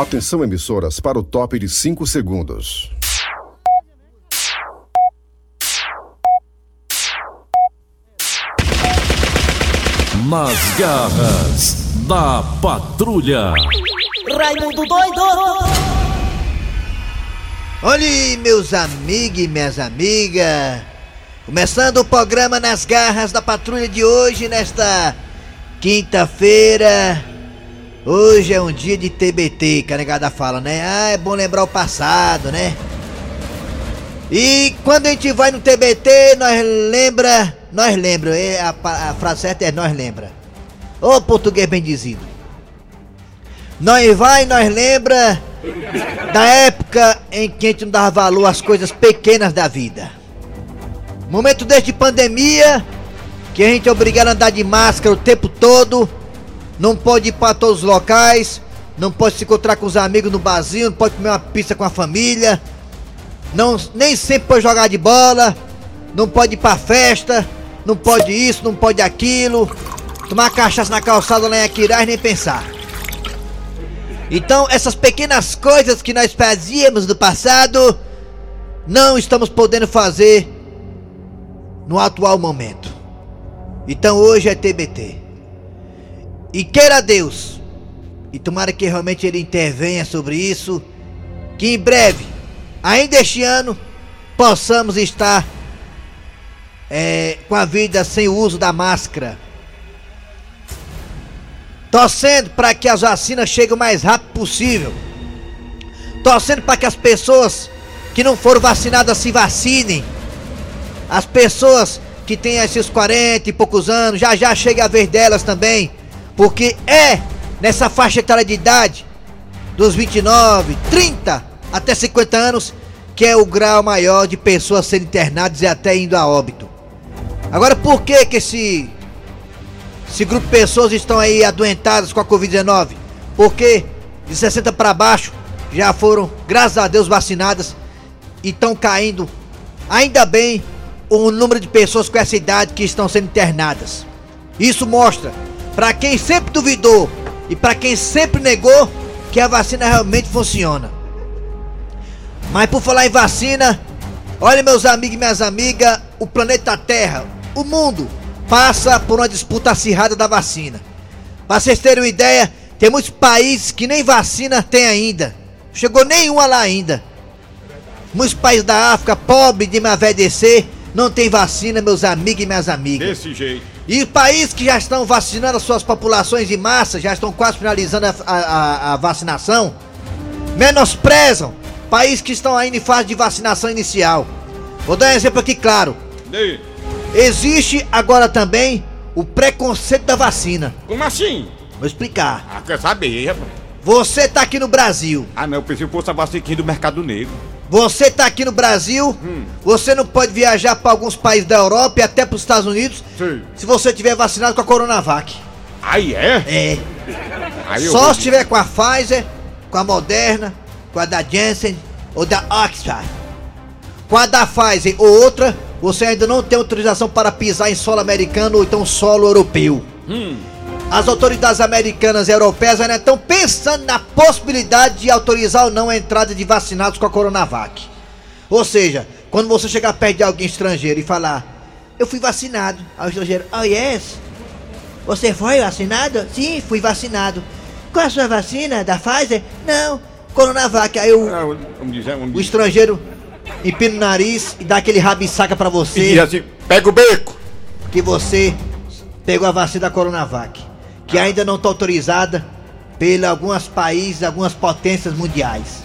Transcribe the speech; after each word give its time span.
Atenção, 0.00 0.42
emissoras, 0.42 0.98
para 0.98 1.18
o 1.18 1.22
top 1.22 1.58
de 1.58 1.68
5 1.68 2.06
segundos. 2.06 2.90
Nas 10.26 10.78
garras 10.78 11.74
da 12.08 12.42
patrulha. 12.62 13.52
Raimundo 14.38 14.86
doido! 14.86 15.20
Olha 17.82 18.06
aí, 18.06 18.38
meus 18.38 18.72
amigos 18.72 19.38
e 19.38 19.48
minhas 19.48 19.78
amigas. 19.78 20.80
Começando 21.44 21.98
o 21.98 22.04
programa 22.06 22.58
Nas 22.58 22.86
Garras 22.86 23.32
da 23.32 23.42
Patrulha 23.42 23.86
de 23.86 24.02
hoje, 24.02 24.48
nesta 24.48 25.14
quinta-feira. 25.78 27.29
Hoje 28.12 28.52
é 28.52 28.60
um 28.60 28.72
dia 28.72 28.98
de 28.98 29.08
TBT, 29.08 29.84
que 29.86 29.94
a 29.94 29.96
negada 29.96 30.28
fala, 30.30 30.60
né? 30.60 30.82
Ah, 30.84 31.10
é 31.10 31.16
bom 31.16 31.32
lembrar 31.32 31.62
o 31.62 31.66
passado, 31.68 32.50
né? 32.50 32.76
E 34.28 34.74
quando 34.82 35.06
a 35.06 35.10
gente 35.10 35.30
vai 35.30 35.52
no 35.52 35.60
TBT, 35.60 36.34
nós 36.36 36.60
lembra, 36.90 37.56
nós 37.70 37.94
lembra, 37.94 38.36
é, 38.36 38.60
a, 38.62 38.70
a 38.70 39.14
frase 39.14 39.42
certa 39.42 39.64
é 39.64 39.70
nós 39.70 39.96
lembra. 39.96 40.32
Ô 41.00 41.20
português 41.20 41.68
bem 41.68 41.80
dizido. 41.80 42.18
Nós 43.80 44.16
vai, 44.16 44.44
nós 44.44 44.68
lembra 44.74 45.40
da 46.34 46.46
época 46.46 47.16
em 47.30 47.48
que 47.48 47.68
a 47.68 47.70
gente 47.70 47.84
não 47.84 47.92
dava 47.92 48.22
valor 48.22 48.46
às 48.46 48.60
coisas 48.60 48.90
pequenas 48.90 49.52
da 49.52 49.68
vida. 49.68 50.10
Momento 51.30 51.64
desde 51.64 51.92
pandemia, 51.92 52.84
que 53.54 53.62
a 53.62 53.68
gente 53.68 53.88
é 53.88 53.92
obrigado 53.92 54.26
a 54.26 54.32
andar 54.32 54.50
de 54.50 54.64
máscara 54.64 55.14
o 55.14 55.16
tempo 55.16 55.48
todo, 55.48 56.10
não 56.80 56.96
pode 56.96 57.28
ir 57.28 57.32
para 57.32 57.52
todos 57.52 57.80
os 57.80 57.82
locais, 57.84 58.60
não 58.96 59.12
pode 59.12 59.36
se 59.36 59.44
encontrar 59.44 59.76
com 59.76 59.84
os 59.84 59.98
amigos 59.98 60.32
no 60.32 60.38
barzinho, 60.38 60.86
não 60.86 60.96
pode 60.96 61.14
comer 61.14 61.28
uma 61.28 61.38
pizza 61.38 61.74
com 61.74 61.84
a 61.84 61.90
família, 61.90 62.60
não, 63.54 63.76
nem 63.94 64.16
sempre 64.16 64.48
pode 64.48 64.62
jogar 64.62 64.88
de 64.88 64.96
bola, 64.96 65.54
não 66.14 66.26
pode 66.26 66.54
ir 66.54 66.56
pra 66.56 66.78
festa, 66.78 67.46
não 67.84 67.94
pode 67.94 68.32
isso, 68.32 68.64
não 68.64 68.74
pode 68.74 69.02
aquilo, 69.02 69.70
tomar 70.26 70.50
cachaça 70.50 70.90
na 70.90 71.02
calçada 71.02 71.46
lá 71.46 71.58
em 71.58 71.64
Aquiraz, 71.64 72.06
nem 72.06 72.16
pensar. 72.16 72.64
Então, 74.30 74.66
essas 74.70 74.94
pequenas 74.94 75.54
coisas 75.54 76.00
que 76.00 76.14
nós 76.14 76.32
fazíamos 76.32 77.06
no 77.06 77.14
passado, 77.14 77.98
não 78.86 79.18
estamos 79.18 79.50
podendo 79.50 79.86
fazer 79.86 80.48
no 81.86 81.98
atual 81.98 82.38
momento. 82.38 82.88
Então 83.86 84.16
hoje 84.16 84.48
é 84.48 84.54
TBT. 84.54 85.19
E 86.52 86.64
queira 86.64 87.00
Deus, 87.00 87.60
e 88.32 88.38
tomara 88.38 88.72
que 88.72 88.86
realmente 88.86 89.26
ele 89.26 89.38
intervenha 89.38 90.04
sobre 90.04 90.36
isso, 90.36 90.82
que 91.56 91.74
em 91.74 91.78
breve, 91.78 92.26
ainda 92.82 93.20
este 93.20 93.42
ano, 93.42 93.78
possamos 94.36 94.96
estar 94.96 95.46
é, 96.90 97.38
com 97.48 97.54
a 97.54 97.64
vida 97.64 98.02
sem 98.02 98.26
o 98.26 98.34
uso 98.34 98.58
da 98.58 98.72
máscara. 98.72 99.38
Torcendo 101.90 102.50
para 102.50 102.74
que 102.74 102.88
as 102.88 103.00
vacinas 103.00 103.48
cheguem 103.48 103.74
o 103.74 103.78
mais 103.78 104.02
rápido 104.02 104.32
possível. 104.32 104.92
Torcendo 106.24 106.62
para 106.62 106.76
que 106.76 106.86
as 106.86 106.96
pessoas 106.96 107.70
que 108.14 108.24
não 108.24 108.36
foram 108.36 108.60
vacinadas 108.60 109.18
se 109.18 109.30
vacinem. 109.30 110.04
As 111.08 111.26
pessoas 111.26 112.00
que 112.26 112.36
têm 112.36 112.58
esses 112.58 112.88
40 112.88 113.50
e 113.50 113.52
poucos 113.52 113.88
anos, 113.88 114.20
já 114.20 114.36
já 114.36 114.54
chega 114.54 114.84
a 114.84 114.88
vez 114.88 115.08
delas 115.08 115.42
também. 115.42 115.90
Porque 116.40 116.74
é 116.86 117.20
nessa 117.60 117.90
faixa 117.90 118.20
etária 118.20 118.42
de 118.42 118.54
idade, 118.54 119.04
dos 119.76 119.94
29, 119.94 120.74
30 120.90 121.44
até 121.70 121.94
50 121.94 122.34
anos, 122.34 122.72
que 123.14 123.26
é 123.26 123.36
o 123.36 123.44
grau 123.44 123.82
maior 123.82 124.26
de 124.26 124.38
pessoas 124.38 124.86
sendo 124.86 125.02
internadas 125.02 125.60
e 125.60 125.66
até 125.66 125.94
indo 125.94 126.16
a 126.16 126.26
óbito. 126.26 126.66
Agora, 127.52 127.76
por 127.76 128.00
que 128.00 128.24
que 128.24 128.38
esse, 128.38 128.88
esse 130.10 130.24
grupo 130.24 130.46
de 130.46 130.50
pessoas 130.50 130.92
estão 130.92 131.18
aí 131.18 131.44
adoentadas 131.44 132.10
com 132.10 132.20
a 132.20 132.24
Covid-19? 132.24 132.92
Porque 133.36 133.84
de 134.26 134.34
60 134.34 134.72
para 134.72 134.94
baixo 134.94 135.34
já 135.70 135.92
foram, 135.92 136.30
graças 136.48 136.78
a 136.78 136.88
Deus, 136.88 137.06
vacinadas 137.06 137.76
e 138.42 138.48
estão 138.48 138.74
caindo, 138.74 139.28
ainda 139.90 140.24
bem, 140.24 140.64
o 141.10 141.30
número 141.30 141.60
de 141.60 141.68
pessoas 141.68 142.08
com 142.08 142.16
essa 142.16 142.34
idade 142.34 142.72
que 142.72 142.82
estão 142.82 143.10
sendo 143.10 143.24
internadas. 143.24 144.06
Isso 144.58 144.86
mostra, 144.86 145.30
para 145.80 145.94
quem 145.94 146.18
sempre 146.18 146.52
duvidou 146.52 147.10
e 147.48 147.56
para 147.56 147.74
quem 147.74 147.96
sempre 147.96 148.38
negou, 148.38 148.92
que 149.32 149.40
a 149.40 149.48
vacina 149.48 149.88
realmente 149.88 150.28
funciona. 150.28 150.90
Mas 152.52 152.68
por 152.68 152.82
falar 152.82 153.06
em 153.06 153.08
vacina, 153.08 153.80
olha 154.38 154.62
meus 154.62 154.84
amigos 154.84 155.14
e 155.14 155.18
minhas 155.18 155.40
amigas, 155.40 155.98
o 156.18 156.26
planeta 156.26 156.76
Terra, 156.76 157.24
o 157.54 157.64
mundo, 157.64 158.06
passa 158.46 159.00
por 159.00 159.20
uma 159.20 159.28
disputa 159.28 159.70
acirrada 159.70 160.14
da 160.14 160.26
vacina. 160.26 160.78
Para 161.48 161.58
vocês 161.58 161.78
terem 161.78 162.02
uma 162.02 162.08
ideia, 162.08 162.52
tem 162.78 162.90
muitos 162.90 163.08
países 163.10 163.72
que 163.72 163.86
nem 163.86 164.04
vacina 164.04 164.62
tem 164.62 164.84
ainda. 164.84 165.34
Chegou 165.72 166.04
nenhuma 166.04 166.44
lá 166.44 166.58
ainda. 166.58 167.02
Muitos 168.12 168.34
países 168.34 168.64
da 168.64 168.92
África, 168.92 169.16
pobre 169.16 169.66
de 169.66 169.80
MAVEDC, 169.80 170.66
não 170.94 171.10
tem 171.10 171.30
vacina, 171.30 171.80
meus 171.80 172.04
amigos 172.04 172.42
e 172.42 172.46
minhas 172.46 172.68
amigas. 172.68 173.08
Desse 173.08 173.32
jeito. 173.32 173.69
E 173.88 174.06
países 174.06 174.54
que 174.54 174.64
já 174.64 174.78
estão 174.78 175.04
vacinando 175.04 175.56
as 175.56 175.62
suas 175.62 175.82
populações 175.82 176.50
em 176.50 176.56
massa, 176.56 177.00
já 177.00 177.12
estão 177.12 177.32
quase 177.32 177.58
finalizando 177.58 178.06
a, 178.06 178.14
a, 178.26 178.92
a 178.92 178.96
vacinação, 178.96 179.74
menosprezam 180.56 181.54
países 181.90 182.20
que 182.20 182.32
estão 182.32 182.56
ainda 182.56 182.76
em 182.76 182.80
fase 182.80 183.08
de 183.08 183.14
vacinação 183.14 183.68
inicial. 183.68 184.26
Vou 184.86 184.96
dar 184.96 185.06
um 185.06 185.16
exemplo 185.16 185.40
aqui 185.40 185.54
claro. 185.54 185.96
Existe 187.14 187.86
agora 187.90 188.28
também 188.28 188.84
o 189.14 189.24
preconceito 189.24 190.04
da 190.04 190.14
vacina. 190.14 190.74
Como 190.86 191.02
assim? 191.02 191.48
Vou 191.78 191.86
explicar. 191.86 192.46
Ah, 192.48 192.60
quer 192.64 192.78
saber, 192.78 193.26
rapaz? 193.26 193.48
Você 193.82 194.28
tá 194.28 194.42
aqui 194.42 194.58
no 194.58 194.68
Brasil. 194.68 195.26
Ah, 195.34 195.46
não, 195.46 195.58
eu 195.58 195.62
pensei 195.62 195.86
que 195.86 195.92
fosse 195.92 196.10
a 196.10 196.12
vacina 196.12 196.38
aqui 196.38 196.54
do 196.54 196.64
Mercado 196.64 197.02
Negro. 197.02 197.32
Você 197.70 198.10
tá 198.10 198.26
aqui 198.26 198.44
no 198.44 198.50
Brasil. 198.50 199.16
Hum. 199.22 199.44
Você 199.62 199.94
não 199.94 200.04
pode 200.04 200.32
viajar 200.32 200.74
para 200.74 200.90
alguns 200.90 201.14
países 201.14 201.46
da 201.46 201.56
Europa 201.56 202.00
e 202.00 202.02
até 202.02 202.26
para 202.26 202.34
os 202.34 202.42
Estados 202.42 202.66
Unidos 202.66 203.04
Sim. 203.16 203.42
se 203.54 203.64
você 203.64 203.92
tiver 203.92 204.16
vacinado 204.16 204.54
com 204.54 204.60
a 204.60 204.64
Coronavac. 204.64 205.36
Aí 205.80 206.14
é? 206.14 206.44
É. 206.46 206.78
Aí 207.68 207.86
Só 207.86 208.12
se 208.12 208.20
tiver 208.20 208.44
com 208.44 208.56
a 208.56 208.64
Pfizer, 208.64 209.24
com 209.70 209.78
a 209.78 209.84
Moderna, 209.84 210.52
com 210.92 210.98
a 210.98 211.04
da 211.04 211.22
Janssen 211.22 211.78
ou 212.12 212.26
da 212.26 212.44
Oxford. 212.64 213.08
Com 214.08 214.16
a 214.16 214.26
da 214.26 214.44
Pfizer 214.44 214.96
ou 214.98 215.22
outra, 215.22 215.56
você 215.80 216.06
ainda 216.06 216.26
não 216.26 216.42
tem 216.42 216.58
autorização 216.58 217.08
para 217.08 217.30
pisar 217.30 217.70
em 217.70 217.76
solo 217.76 218.00
americano 218.00 218.58
ou 218.58 218.64
então 218.64 218.84
solo 218.84 219.28
europeu. 219.28 219.80
Hum. 220.08 220.36
As 220.90 221.06
autoridades 221.06 221.60
americanas 221.60 222.28
e 222.28 222.32
europeias 222.32 222.80
ainda 222.80 222.96
estão 222.96 223.16
pensando 223.16 223.84
na 223.84 223.98
possibilidade 224.00 224.98
de 224.98 225.10
autorizar 225.10 225.66
ou 225.66 225.70
não 225.70 225.88
a 225.88 225.96
entrada 225.96 226.34
de 226.34 226.44
vacinados 226.44 226.98
com 226.98 227.06
a 227.06 227.10
Coronavac. 227.10 227.82
Ou 228.48 228.64
seja, 228.64 229.06
quando 229.30 229.48
você 229.48 229.68
chegar 229.68 229.92
perto 229.92 230.16
de 230.16 230.22
alguém 230.24 230.46
estrangeiro 230.46 230.98
e 230.98 231.04
falar, 231.04 231.46
eu 231.96 232.06
fui 232.06 232.18
vacinado, 232.18 232.82
ao 232.98 233.08
estrangeiro, 233.08 233.44
oh 233.52 233.62
yes, 233.62 234.18
você 235.06 235.32
foi 235.32 235.60
vacinado? 235.60 236.26
Sim, 236.34 236.60
fui 236.66 236.80
vacinado. 236.80 237.42
Qual 237.92 238.04
a 238.04 238.10
sua 238.10 238.26
vacina? 238.26 238.82
Da 238.82 238.98
Pfizer? 238.98 239.42
Não, 239.64 240.00
Coronavac. 240.34 240.98
Aí 240.98 241.12
o, 241.12 241.28
Ah, 241.32 241.44
o 242.34 242.40
estrangeiro 242.40 243.00
empina 243.64 243.94
o 243.94 243.98
nariz 243.98 244.56
e 244.58 244.64
dá 244.64 244.78
aquele 244.78 244.98
rabisaca 244.98 245.54
pra 245.54 245.68
E 245.68 245.72
você 245.72 246.00
diz 246.00 246.18
assim, 246.18 246.42
pega 246.66 246.88
o 246.88 246.92
beco. 246.92 247.36
que 247.92 248.02
você 248.02 248.54
pegou 249.24 249.46
a 249.46 249.52
vacina 249.52 249.82
da 249.82 249.90
Coronavac, 249.90 250.60
que 251.10 251.18
ainda 251.18 251.44
não 251.44 251.56
está 251.56 251.68
autorizada 251.68 252.44
por 252.98 253.24
alguns 253.24 253.66
países, 253.66 254.22
algumas 254.22 254.52
potências 254.54 255.14
mundiais. 255.14 255.82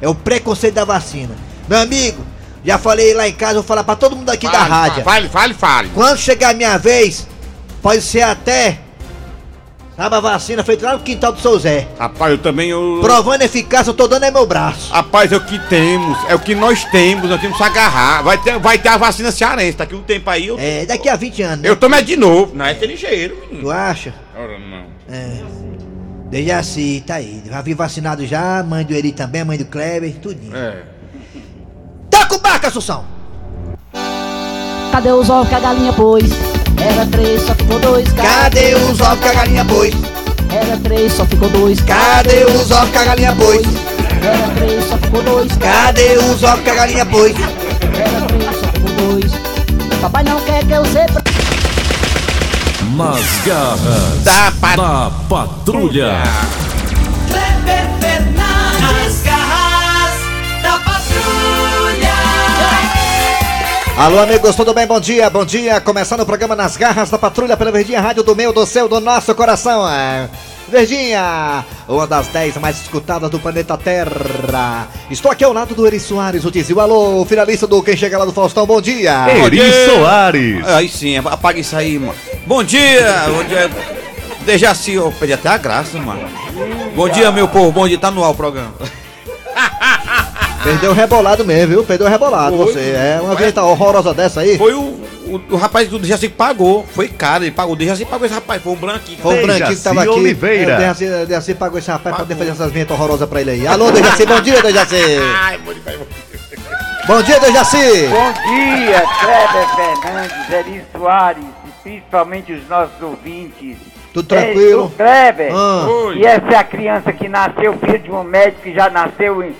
É 0.00 0.08
o 0.08 0.14
preconceito 0.14 0.74
da 0.74 0.84
vacina. 0.84 1.34
Meu 1.68 1.78
amigo, 1.78 2.24
já 2.64 2.78
falei 2.78 3.14
lá 3.14 3.26
em 3.26 3.32
casa, 3.32 3.54
vou 3.54 3.62
falar 3.62 3.84
pra 3.84 3.96
todo 3.96 4.14
mundo 4.14 4.30
aqui 4.30 4.46
da 4.46 4.52
Fale, 4.52 4.70
rádio. 4.70 5.04
Fale, 5.04 5.28
fale, 5.28 5.54
fale. 5.54 5.90
Quando 5.94 6.18
chegar 6.18 6.50
a 6.50 6.54
minha 6.54 6.78
vez, 6.78 7.26
pode 7.82 8.00
ser 8.02 8.22
até, 8.22 8.80
sabe, 9.96 10.16
a 10.16 10.20
vacina 10.20 10.64
feita 10.64 10.86
lá 10.86 10.92
no 10.94 11.00
quintal 11.00 11.32
do 11.32 11.40
seu 11.40 11.58
Zé. 11.58 11.88
Rapaz, 11.98 12.32
eu 12.32 12.38
também, 12.38 12.70
eu... 12.70 12.98
Provando 13.00 13.42
eficácia, 13.42 13.90
eu 13.90 13.94
tô 13.94 14.06
dando 14.06 14.24
é 14.24 14.30
meu 14.30 14.46
braço. 14.46 14.92
Rapaz, 14.92 15.32
é 15.32 15.36
o 15.36 15.40
que 15.40 15.58
temos, 15.68 16.18
é 16.28 16.34
o 16.34 16.38
que 16.38 16.54
nós 16.54 16.84
temos, 16.84 17.28
nós 17.28 17.40
temos 17.40 17.56
que 17.56 17.62
agarrar. 17.62 18.22
Vai 18.22 18.38
ter, 18.38 18.58
vai 18.58 18.78
ter 18.78 18.88
a 18.88 18.96
vacina 18.96 19.30
cearense, 19.30 19.78
daqui 19.78 19.94
um 19.94 20.02
tempo 20.02 20.28
aí 20.30 20.48
eu... 20.48 20.56
É, 20.58 20.84
daqui 20.86 21.08
a 21.08 21.16
20 21.16 21.42
anos, 21.42 21.58
né? 21.60 21.68
Eu 21.68 21.76
tomo 21.76 21.94
é 21.94 22.02
de 22.02 22.16
novo. 22.16 22.54
Não, 22.54 22.64
é 22.64 22.72
aquele 22.72 22.92
ligeiro, 22.92 23.36
menino. 23.40 23.62
Tu 23.62 23.70
acha? 23.70 24.14
Ora, 24.36 24.58
não. 24.58 24.86
É. 25.08 25.64
Desde 26.30 26.50
assim, 26.50 27.02
tá 27.06 27.16
aí. 27.16 27.42
Já 27.46 27.60
vi 27.60 27.74
vacinado 27.74 28.26
já, 28.26 28.62
mãe 28.62 28.84
do 28.84 28.92
Eri 28.92 29.12
também, 29.12 29.42
a 29.42 29.44
mãe 29.44 29.58
do 29.58 29.64
Kleber, 29.64 30.12
tudinho. 30.16 30.56
É. 30.56 30.82
Toca 32.10 32.34
o 32.34 32.38
barco, 32.38 32.66
Assunção! 32.66 33.04
Cadê 34.90 35.10
os 35.10 35.28
ovos 35.28 35.48
que 35.48 35.54
a 35.54 35.60
galinha 35.60 35.92
pôs? 35.92 36.53
Era 36.78 37.06
três, 37.06 37.42
só 37.42 37.54
ficou 37.54 37.78
dois. 37.80 38.08
Cadê 38.12 38.74
os 38.74 39.00
ovos 39.00 39.18
que 39.20 39.28
a 39.28 39.32
galinha 39.34 39.64
pôs? 39.64 39.94
Era 40.50 40.76
três, 40.78 41.12
só 41.12 41.24
ficou 41.26 41.48
dois. 41.50 41.80
Cadê 41.80 42.44
os 42.44 42.70
ovos 42.70 42.90
que 42.90 42.98
a 42.98 43.04
galinha 43.04 43.34
pôs? 43.34 43.62
Era 44.22 44.48
três, 44.56 44.84
só 44.88 44.96
ficou 44.98 45.22
dois. 45.22 45.52
Cadê 45.56 46.16
os 46.18 46.42
ovos 46.42 46.60
que 46.64 46.70
a 46.70 46.74
galinha 46.74 47.06
pôs? 47.06 47.32
Era 47.36 48.20
três, 48.26 48.44
só 48.60 48.66
ficou 48.72 49.08
dois. 49.10 49.32
Papai 50.00 50.24
não 50.24 50.40
quer 50.40 50.64
que 50.64 50.72
eu 50.72 50.84
seja. 50.86 51.22
Nas 52.96 53.24
garras 53.44 54.22
Da 54.24 54.52
pat- 54.60 54.76
da 54.76 55.10
patrulha. 55.28 56.12
Kleber 57.28 57.88
Fernandes, 58.00 58.43
Alô, 63.96 64.18
amigos, 64.18 64.56
tudo 64.56 64.74
bem? 64.74 64.86
Bom 64.88 64.98
dia, 64.98 65.30
bom 65.30 65.44
dia. 65.44 65.80
Começando 65.80 66.20
o 66.20 66.26
programa 66.26 66.56
Nas 66.56 66.76
Garras 66.76 67.10
da 67.10 67.16
Patrulha 67.16 67.56
pela 67.56 67.70
Verdinha 67.70 68.00
Rádio 68.00 68.24
do 68.24 68.34
meu, 68.34 68.52
do 68.52 68.66
seu, 68.66 68.88
do 68.88 68.98
nosso 68.98 69.32
coração. 69.36 69.88
É. 69.88 70.28
Verdinha, 70.68 71.64
uma 71.88 72.04
das 72.04 72.26
10 72.26 72.56
mais 72.56 72.80
escutadas 72.80 73.30
do 73.30 73.38
planeta 73.38 73.78
Terra. 73.78 74.88
Estou 75.08 75.30
aqui 75.30 75.44
ao 75.44 75.52
lado 75.52 75.76
do 75.76 75.86
Eri 75.86 76.00
Soares, 76.00 76.44
o 76.44 76.50
Dizil. 76.50 76.80
Alô, 76.80 77.24
finalista 77.24 77.68
do 77.68 77.80
Quem 77.84 77.96
Chega 77.96 78.18
Lá 78.18 78.24
do 78.24 78.32
Faustão, 78.32 78.66
bom 78.66 78.80
dia. 78.80 79.28
Eri 79.28 79.60
Soares. 79.84 80.66
Aí 80.66 80.88
sim, 80.88 81.16
apaga 81.16 81.60
isso 81.60 81.76
aí, 81.76 81.96
mano. 81.96 82.16
Bom 82.46 82.64
dia, 82.64 83.26
bom 83.28 83.44
dia. 83.44 83.70
Dejaci, 84.40 84.94
eu 84.94 85.12
perdi 85.12 85.34
até 85.34 85.50
a 85.50 85.56
graça, 85.56 85.98
mano. 85.98 86.28
Bom 86.96 87.08
dia, 87.08 87.30
meu 87.30 87.46
povo, 87.46 87.70
bom 87.70 87.86
dia, 87.86 87.98
tá 87.98 88.10
no 88.10 88.24
ar 88.24 88.30
o 88.30 88.34
programa. 88.34 88.74
Perdeu 90.64 90.92
o 90.92 90.94
rebolado 90.94 91.44
mesmo, 91.44 91.68
viu? 91.68 91.84
Perdeu 91.84 92.06
o 92.06 92.10
rebolado, 92.10 92.56
Foi. 92.56 92.72
você. 92.72 92.80
É 92.96 93.20
uma 93.22 93.34
vinheta 93.34 93.62
horrorosa 93.62 94.14
dessa 94.14 94.40
aí. 94.40 94.56
Foi 94.56 94.72
o, 94.72 94.80
o, 94.80 95.40
o 95.50 95.56
rapaz 95.56 95.88
do 95.88 95.98
Dejaci 95.98 96.28
que 96.28 96.34
pagou, 96.34 96.86
foi 96.90 97.06
caro, 97.08 97.44
ele 97.44 97.50
pagou, 97.50 97.74
o 97.74 97.76
Dejaci 97.76 98.06
pagou 98.06 98.24
esse 98.24 98.34
rapaz, 98.34 98.62
foi 98.62 98.72
um 98.72 98.76
branquinho. 98.76 99.18
Foi 99.18 99.38
o 99.38 99.42
branquinho 99.46 99.76
que 99.76 99.82
tava 99.82 100.00
aqui. 100.00 100.08
Oliveira. 100.10 100.72
É, 100.72 100.74
o 100.74 100.78
Dejaci, 100.78 101.04
o 101.04 101.26
Dejaci 101.26 101.54
pagou 101.54 101.78
esse 101.78 101.90
rapaz 101.90 102.16
pra 102.16 102.24
Pagou. 102.24 102.26
defender 102.26 102.52
essas 102.52 102.72
vinhetas 102.72 102.96
horrorosas 102.98 103.28
pra 103.28 103.42
ele 103.42 103.50
aí. 103.50 103.66
Alô, 103.66 103.90
Dejaci, 103.90 104.24
bom 104.24 104.40
dia, 104.40 104.62
Dejaci. 104.62 104.96
Ai, 105.36 105.58
bom 105.58 105.72
dia, 105.74 105.82
Bom 107.06 107.22
dia, 107.22 107.38
Dejaci. 107.40 108.06
Bom 108.08 108.32
dia, 108.32 109.02
Kleber 109.20 109.76
Fernandes, 109.76 110.50
Eri 110.50 110.84
Soares 110.96 111.44
e 111.66 111.70
principalmente 111.82 112.52
os 112.54 112.66
nossos 112.66 113.02
ouvintes. 113.02 113.76
Tudo 114.14 114.26
tranquilo? 114.28 114.62
Ei, 114.62 114.74
o 114.86 114.88
Kleber, 114.88 115.52
Ah. 115.54 115.86
Oi. 116.06 116.16
e 116.20 116.24
essa 116.24 116.46
é 116.52 116.56
a 116.56 116.64
criança 116.64 117.12
que 117.12 117.28
nasceu 117.28 117.76
filho 117.78 117.98
de 117.98 118.10
um 118.10 118.22
médico 118.24 118.62
que 118.62 118.72
já 118.72 118.88
nasceu 118.88 119.42
em- 119.42 119.54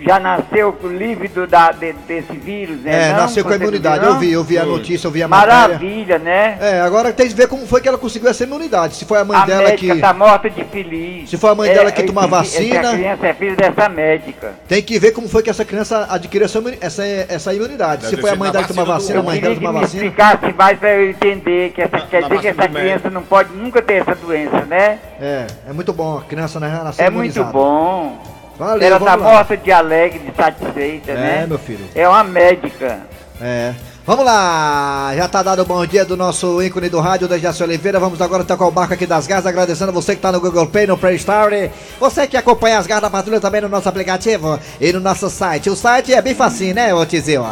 já 0.00 0.18
nasceu 0.20 0.76
livre 0.84 1.28
do, 1.28 1.46
da, 1.46 1.72
de- 1.72 1.92
desse 2.06 2.32
vírus, 2.32 2.80
né? 2.80 3.08
É, 3.08 3.12
não? 3.12 3.16
nasceu 3.22 3.44
com 3.44 3.50
a 3.52 3.56
imunidade. 3.56 4.04
não? 4.04 4.12
Eu 4.14 4.18
vi, 4.18 4.32
eu 4.32 4.44
vi 4.44 4.58
a 4.58 4.64
notícia, 4.64 5.06
eu 5.06 5.10
vi 5.10 5.22
a 5.22 5.28
matéria. 5.28 5.56
Maravilha, 5.68 6.18
né? 6.18 6.56
É, 6.60 6.80
agora 6.80 7.12
tem 7.12 7.28
que 7.28 7.34
ver 7.34 7.48
como 7.48 7.66
foi 7.66 7.80
que 7.80 7.88
ela 7.88 7.98
conseguiu 7.98 8.28
essa 8.28 8.44
imunidade. 8.44 8.94
Se 8.96 9.04
foi 9.04 9.18
a 9.18 9.24
mãe 9.24 9.38
a 9.38 9.44
dela 9.46 9.68
médica 9.68 9.94
que. 9.94 10.00
tá 10.00 10.12
morta 10.12 10.50
de 10.50 10.64
feliz. 10.64 11.30
Se 11.30 11.36
foi 11.36 11.50
a 11.50 11.54
mãe 11.54 11.72
dela 11.72 11.90
que 11.92 12.00
esse- 12.00 12.06
toma 12.12 12.26
vacina. 12.26 12.76
Essa 12.80 12.92
criança 12.96 13.26
é 13.26 13.34
filha 13.34 13.56
dessa 13.56 13.88
médica. 13.88 14.52
Tem 14.68 14.82
que 14.82 14.98
ver 14.98 15.12
como 15.12 15.28
foi 15.28 15.42
que 15.42 15.50
essa 15.50 15.64
criança 15.64 16.06
adquiriu 16.10 16.44
essa, 16.46 16.62
essa, 16.80 17.04
essa 17.04 17.54
imunidade. 17.54 18.04
Se 18.04 18.10
Deve 18.10 18.22
foi 18.22 18.30
a 18.30 18.36
mãe 18.36 18.46
na 18.48 18.52
dela 18.52 18.64
que 18.66 18.74
toma 18.74 18.84
vacina 18.86 19.18
a 19.18 19.20
Eu 19.20 19.24
mãe 19.24 19.34
queria 19.34 19.48
dela 19.50 19.60
que 19.60 19.66
toma 19.66 19.78
me 19.78 19.84
vacina. 19.84 20.04
explicasse 20.04 20.52
mais 20.56 20.78
pra 20.78 20.94
eu 20.94 21.10
entender 21.10 21.70
que 21.70 21.82
essa, 21.82 21.98
quer 22.00 22.22
na 22.22 22.28
dizer 22.28 22.40
que 22.40 22.48
essa 22.48 22.68
criança 22.68 22.82
médico. 22.88 23.10
não 23.10 23.22
pode 23.22 23.52
nunca 23.54 23.82
ter 23.82 23.94
essa 24.02 24.14
doença, 24.14 24.60
né? 24.66 24.98
É, 25.20 25.46
é 25.68 25.72
muito 25.72 25.92
bom. 25.92 26.18
A 26.18 26.22
criança 26.22 26.60
né, 26.60 26.68
nascer 26.84 27.02
É 27.02 27.10
muito 27.10 27.36
imunizada. 27.36 27.52
bom. 27.52 28.35
Valeu, 28.58 28.86
Ela 28.86 28.98
tá 28.98 29.14
lá. 29.14 29.16
morta 29.16 29.56
de 29.56 29.70
alegre, 29.70 30.18
de 30.20 30.34
satisfeita, 30.34 31.12
É, 31.12 31.14
né? 31.14 31.46
meu 31.48 31.58
filho. 31.58 31.84
É 31.94 32.08
uma 32.08 32.24
médica. 32.24 33.00
É. 33.40 33.74
Vamos 34.06 34.24
lá, 34.24 35.12
já 35.16 35.26
tá 35.28 35.42
dado 35.42 35.62
o 35.62 35.64
bom 35.64 35.84
dia 35.84 36.04
do 36.04 36.16
nosso 36.16 36.62
ícone 36.62 36.88
do 36.88 37.00
rádio, 37.00 37.26
Dejaci 37.26 37.60
Oliveira. 37.64 37.98
Vamos 37.98 38.22
agora 38.22 38.44
tocar 38.44 38.64
o 38.66 38.70
barco 38.70 38.94
aqui 38.94 39.04
das 39.04 39.26
garras, 39.26 39.46
agradecendo 39.46 39.90
você 39.92 40.14
que 40.14 40.22
tá 40.22 40.30
no 40.30 40.40
Google 40.40 40.66
Play, 40.68 40.86
no 40.86 40.96
Play 40.96 41.16
Store. 41.16 41.68
Você 41.98 42.24
que 42.28 42.36
acompanha 42.36 42.78
as 42.78 42.86
garras 42.86 43.02
da 43.02 43.10
patrulha 43.10 43.40
também 43.40 43.60
no 43.60 43.68
nosso 43.68 43.88
aplicativo 43.88 44.60
e 44.80 44.92
no 44.92 45.00
nosso 45.00 45.28
site. 45.28 45.68
O 45.68 45.74
site 45.74 46.14
é 46.14 46.22
bem 46.22 46.36
facinho, 46.36 46.76
né, 46.76 46.94
ô 46.94 47.04
Tizil? 47.04 47.44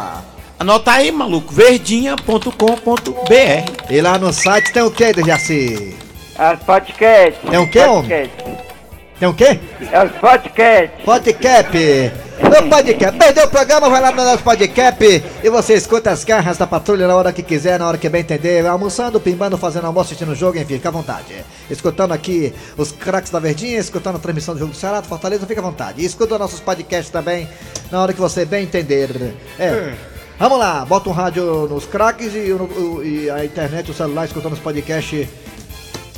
Anota 0.57 0.91
aí, 0.91 1.11
maluco, 1.11 1.53
verdinha.com.br. 1.53 3.89
E 3.89 4.01
lá 4.01 4.17
no 4.17 4.31
site 4.31 4.71
tem 4.71 4.81
o 4.83 4.91
que, 4.91 5.11
Dejaci? 5.11 5.97
As 6.37 6.57
podcasts. 6.59 7.41
É 7.51 7.59
o 7.59 7.67
quê, 7.69 7.79
homem? 7.83 8.31
Tem 9.19 9.29
o 9.29 9.33
quê? 9.33 9.59
É 9.91 10.03
os 10.03 10.11
podcasts. 10.13 11.05
Podcast. 11.05 11.77
No 12.43 12.69
podcast. 12.69 13.17
Perdeu 13.17 13.45
o 13.45 13.49
programa, 13.49 13.89
vai 13.89 14.01
lá 14.01 14.11
no 14.11 14.17
nosso 14.17 14.43
podcast 14.43 15.23
e 15.41 15.49
você 15.49 15.75
escuta 15.75 16.11
as 16.11 16.25
garras 16.25 16.57
da 16.57 16.67
patrulha 16.67 17.07
na 17.07 17.15
hora 17.15 17.31
que 17.31 17.41
quiser, 17.41 17.79
na 17.79 17.87
hora 17.87 17.97
que 17.97 18.09
bem 18.09 18.21
entender. 18.21 18.65
Almoçando, 18.65 19.17
pimbando, 19.21 19.57
fazendo 19.57 19.87
almoço, 19.87 20.07
assistindo 20.07 20.33
o 20.33 20.35
jogo, 20.35 20.57
enfim, 20.57 20.75
fica 20.75 20.89
à 20.89 20.91
vontade. 20.91 21.33
Escutando 21.69 22.11
aqui 22.11 22.53
os 22.77 22.91
craques 22.91 23.31
da 23.31 23.39
Verdinha, 23.39 23.79
escutando 23.79 24.17
a 24.17 24.19
transmissão 24.19 24.53
do 24.53 24.59
jogo 24.59 24.73
do 24.73 24.77
Ceará, 24.77 24.99
do 24.99 25.07
Fortaleza, 25.07 25.47
fica 25.47 25.61
à 25.61 25.63
vontade. 25.63 26.01
E 26.01 26.05
escuta 26.05 26.37
nossos 26.37 26.59
podcasts 26.59 27.09
também, 27.09 27.47
na 27.89 28.01
hora 28.01 28.11
que 28.11 28.19
você 28.19 28.43
bem 28.43 28.63
entender. 28.63 29.33
É. 29.57 29.93
Vamos 30.37 30.59
lá, 30.59 30.83
bota 30.83 31.09
um 31.09 31.13
rádio 31.13 31.69
nos 31.69 31.85
craques 31.85 32.33
e, 32.35 32.53
e 33.07 33.29
a 33.29 33.45
internet, 33.45 33.89
o 33.89 33.93
celular, 33.93 34.25
escutando 34.25 34.51
os 34.51 34.59
podcasts 34.59 35.25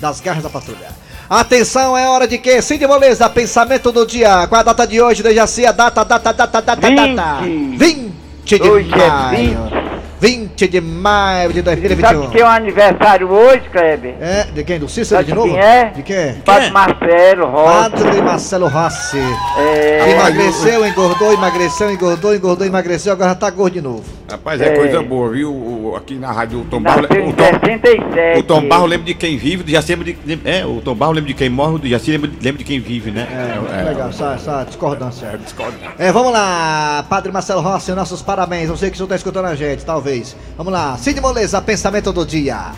das 0.02 0.20
garras 0.20 0.42
da 0.42 0.50
patrulha. 0.50 1.07
Atenção, 1.30 1.98
é 1.98 2.08
hora 2.08 2.26
de 2.26 2.38
quê? 2.38 2.62
Cid 2.62 2.88
Moleza, 2.88 3.30
pensamento 3.30 3.92
do 3.92 4.06
dia. 4.06 4.48
Qual 4.48 4.62
a 4.62 4.64
data 4.64 4.88
de 4.88 5.02
hoje, 5.02 5.22
Dejaci? 5.22 5.66
A 5.66 5.74
data, 5.74 6.06
data, 6.06 6.32
data, 6.32 6.62
data, 6.62 6.90
data. 6.90 7.42
20. 7.42 7.78
20 7.78 8.60
de 8.60 8.70
Hoje 8.70 8.94
é 8.94 9.10
maio. 9.10 9.77
20 10.20 10.68
de 10.68 10.82
maio 10.82 11.50
de 11.54 11.62
Sabe 11.64 11.76
2021. 11.82 12.22
que 12.28 12.38
tem 12.38 12.44
um 12.44 12.48
aniversário 12.48 13.30
hoje, 13.32 13.70
Kleber? 13.72 14.16
É, 14.20 14.44
de 14.46 14.64
quem? 14.64 14.80
Do 14.80 14.90
Cícero 14.90 15.22
Sabe 15.22 15.26
de 15.26 15.32
de 15.32 15.36
novo? 15.38 15.50
quem 15.50 15.60
é? 15.60 15.86
De 15.96 16.02
quem? 16.04 16.34
Padre 16.44 16.72
Marcelo 16.72 17.46
Rosa. 17.48 17.90
Padre 17.92 18.22
Marcelo 18.24 18.68
Rossi. 18.68 19.20
É, 19.60 20.12
Emagreceu, 20.12 20.86
engordou, 20.88 21.34
emagreceu, 21.34 21.92
engordou, 21.92 22.36
engordou, 22.36 22.66
emagreceu, 22.66 23.14
agora 23.14 23.36
tá 23.36 23.50
gordo 23.52 23.74
de 23.74 23.82
novo. 23.82 24.04
Rapaz, 24.30 24.60
é, 24.60 24.74
É. 24.74 24.76
coisa 24.76 25.02
boa, 25.04 25.30
viu? 25.32 25.52
O- 25.54 25.96
aqui 25.96 26.16
na 26.16 26.32
rádio 26.32 26.62
o 26.62 26.66
Tom 26.66 26.82
Barro. 26.82 27.04
O 27.04 27.08
Tom, 27.08 27.34
67. 27.64 28.40
o 28.40 28.44
Tom 28.44 28.68
Barro 28.68 28.86
lembra 28.88 29.06
de 29.06 29.14
quem 29.14 29.38
vive, 29.38 29.62
o 29.62 29.66
Dejaci 29.66 29.94
lembra 29.96 30.06
de. 30.14 30.40
É, 30.44 30.66
o 30.66 30.82
Tom 30.82 30.96
Barro 30.96 31.12
lembra 31.14 31.28
de 31.28 31.34
quem 31.36 31.50
morre, 31.50 31.76
o 31.76 31.80
Dejaci 31.80 32.12
lembra, 32.12 32.30
lembra 32.42 32.58
de 32.58 32.64
quem 32.64 32.80
vive, 32.80 33.12
né? 33.12 33.28
É, 33.32 33.84
legal, 33.84 34.10
essa, 34.10 34.34
essa 34.34 34.64
discordância. 34.66 35.28
É, 35.28 35.38
discordo. 35.38 35.78
É, 35.98 36.12
vamos 36.12 36.34
lá, 36.34 37.06
Padre 37.08 37.32
Marcelo 37.32 37.62
Rossi, 37.62 37.92
nossos 37.94 38.22
parabéns. 38.22 38.68
Eu 38.70 38.76
sei 38.78 38.90
que 38.90 38.96
o 38.96 38.98
senhor 38.98 39.08
tá 39.08 39.16
escutando 39.16 39.46
a 39.46 39.56
gente, 39.56 39.86
talvez. 39.86 40.07
Vamos 40.56 40.72
lá, 40.72 40.98
Cid 40.98 41.20
Moleza, 41.20 41.62
pensamento 41.62 42.14
do 42.14 42.26
dia. 42.26 42.72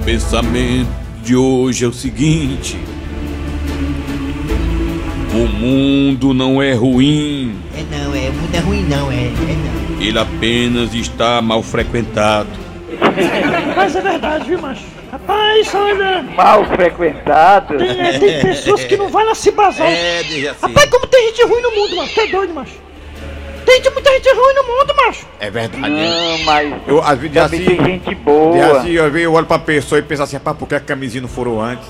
O 0.00 0.04
pensamento 0.04 0.88
de 1.22 1.34
hoje 1.34 1.84
é 1.84 1.88
o 1.88 1.92
seguinte: 1.92 2.78
O 5.34 5.48
mundo 5.48 6.32
não 6.32 6.62
é 6.62 6.72
ruim, 6.72 7.58
É 7.76 7.82
não, 7.96 8.14
é, 8.14 8.28
o 8.30 8.32
mundo 8.32 8.54
é 8.54 8.58
ruim 8.60 8.82
não, 8.84 9.10
é, 9.10 9.24
é 9.24 9.30
não. 9.96 10.00
ele 10.02 10.18
apenas 10.18 10.94
está 10.94 11.42
mal 11.42 11.62
frequentado. 11.62 12.48
Mas 13.76 13.96
é 13.96 14.00
verdade, 14.00 14.44
viu, 14.48 14.60
macho? 14.60 14.84
Rapaz, 15.10 15.74
olha, 15.74 16.22
Mal 16.36 16.64
frequentado. 16.66 17.76
tem, 17.76 18.00
é, 18.00 18.18
tem 18.18 18.40
pessoas 18.40 18.84
que 18.84 18.96
não 18.96 19.08
vão 19.08 19.24
lá 19.24 19.34
se 19.34 19.50
basar. 19.50 19.88
É, 19.88 20.22
Dejaci. 20.22 20.60
Rapaz, 20.62 20.90
como 20.90 21.06
tem 21.06 21.28
gente 21.28 21.44
ruim 21.44 21.60
no 21.62 21.70
mundo, 21.72 21.96
macho? 21.96 22.14
Tá 22.14 22.26
doido, 22.26 22.54
macho? 22.54 22.72
Tem 23.64 23.80
de- 23.82 23.90
muita 23.90 24.10
gente 24.12 24.28
ruim 24.28 24.54
no 24.54 24.62
mundo, 24.64 24.94
macho. 24.96 25.26
É 25.40 25.50
verdade. 25.50 25.88
Não, 25.90 26.38
mas 26.44 26.74
Eu, 26.86 27.02
às 27.02 27.18
vezes, 27.18 27.30
Dejaci. 27.32 27.64
tem 27.64 27.84
gente 27.84 28.14
boa. 28.16 28.52
Dejaci, 28.52 28.98
às 28.98 29.12
vezes 29.12 29.24
eu 29.24 29.32
olho 29.32 29.46
pra 29.46 29.58
pessoa 29.58 29.98
e 29.98 30.02
penso 30.02 30.22
assim, 30.22 30.36
rapaz, 30.36 30.56
por 30.56 30.68
que 30.68 30.74
a 30.74 30.80
camisinha 30.80 31.22
não 31.22 31.28
furou 31.28 31.60
antes? 31.60 31.86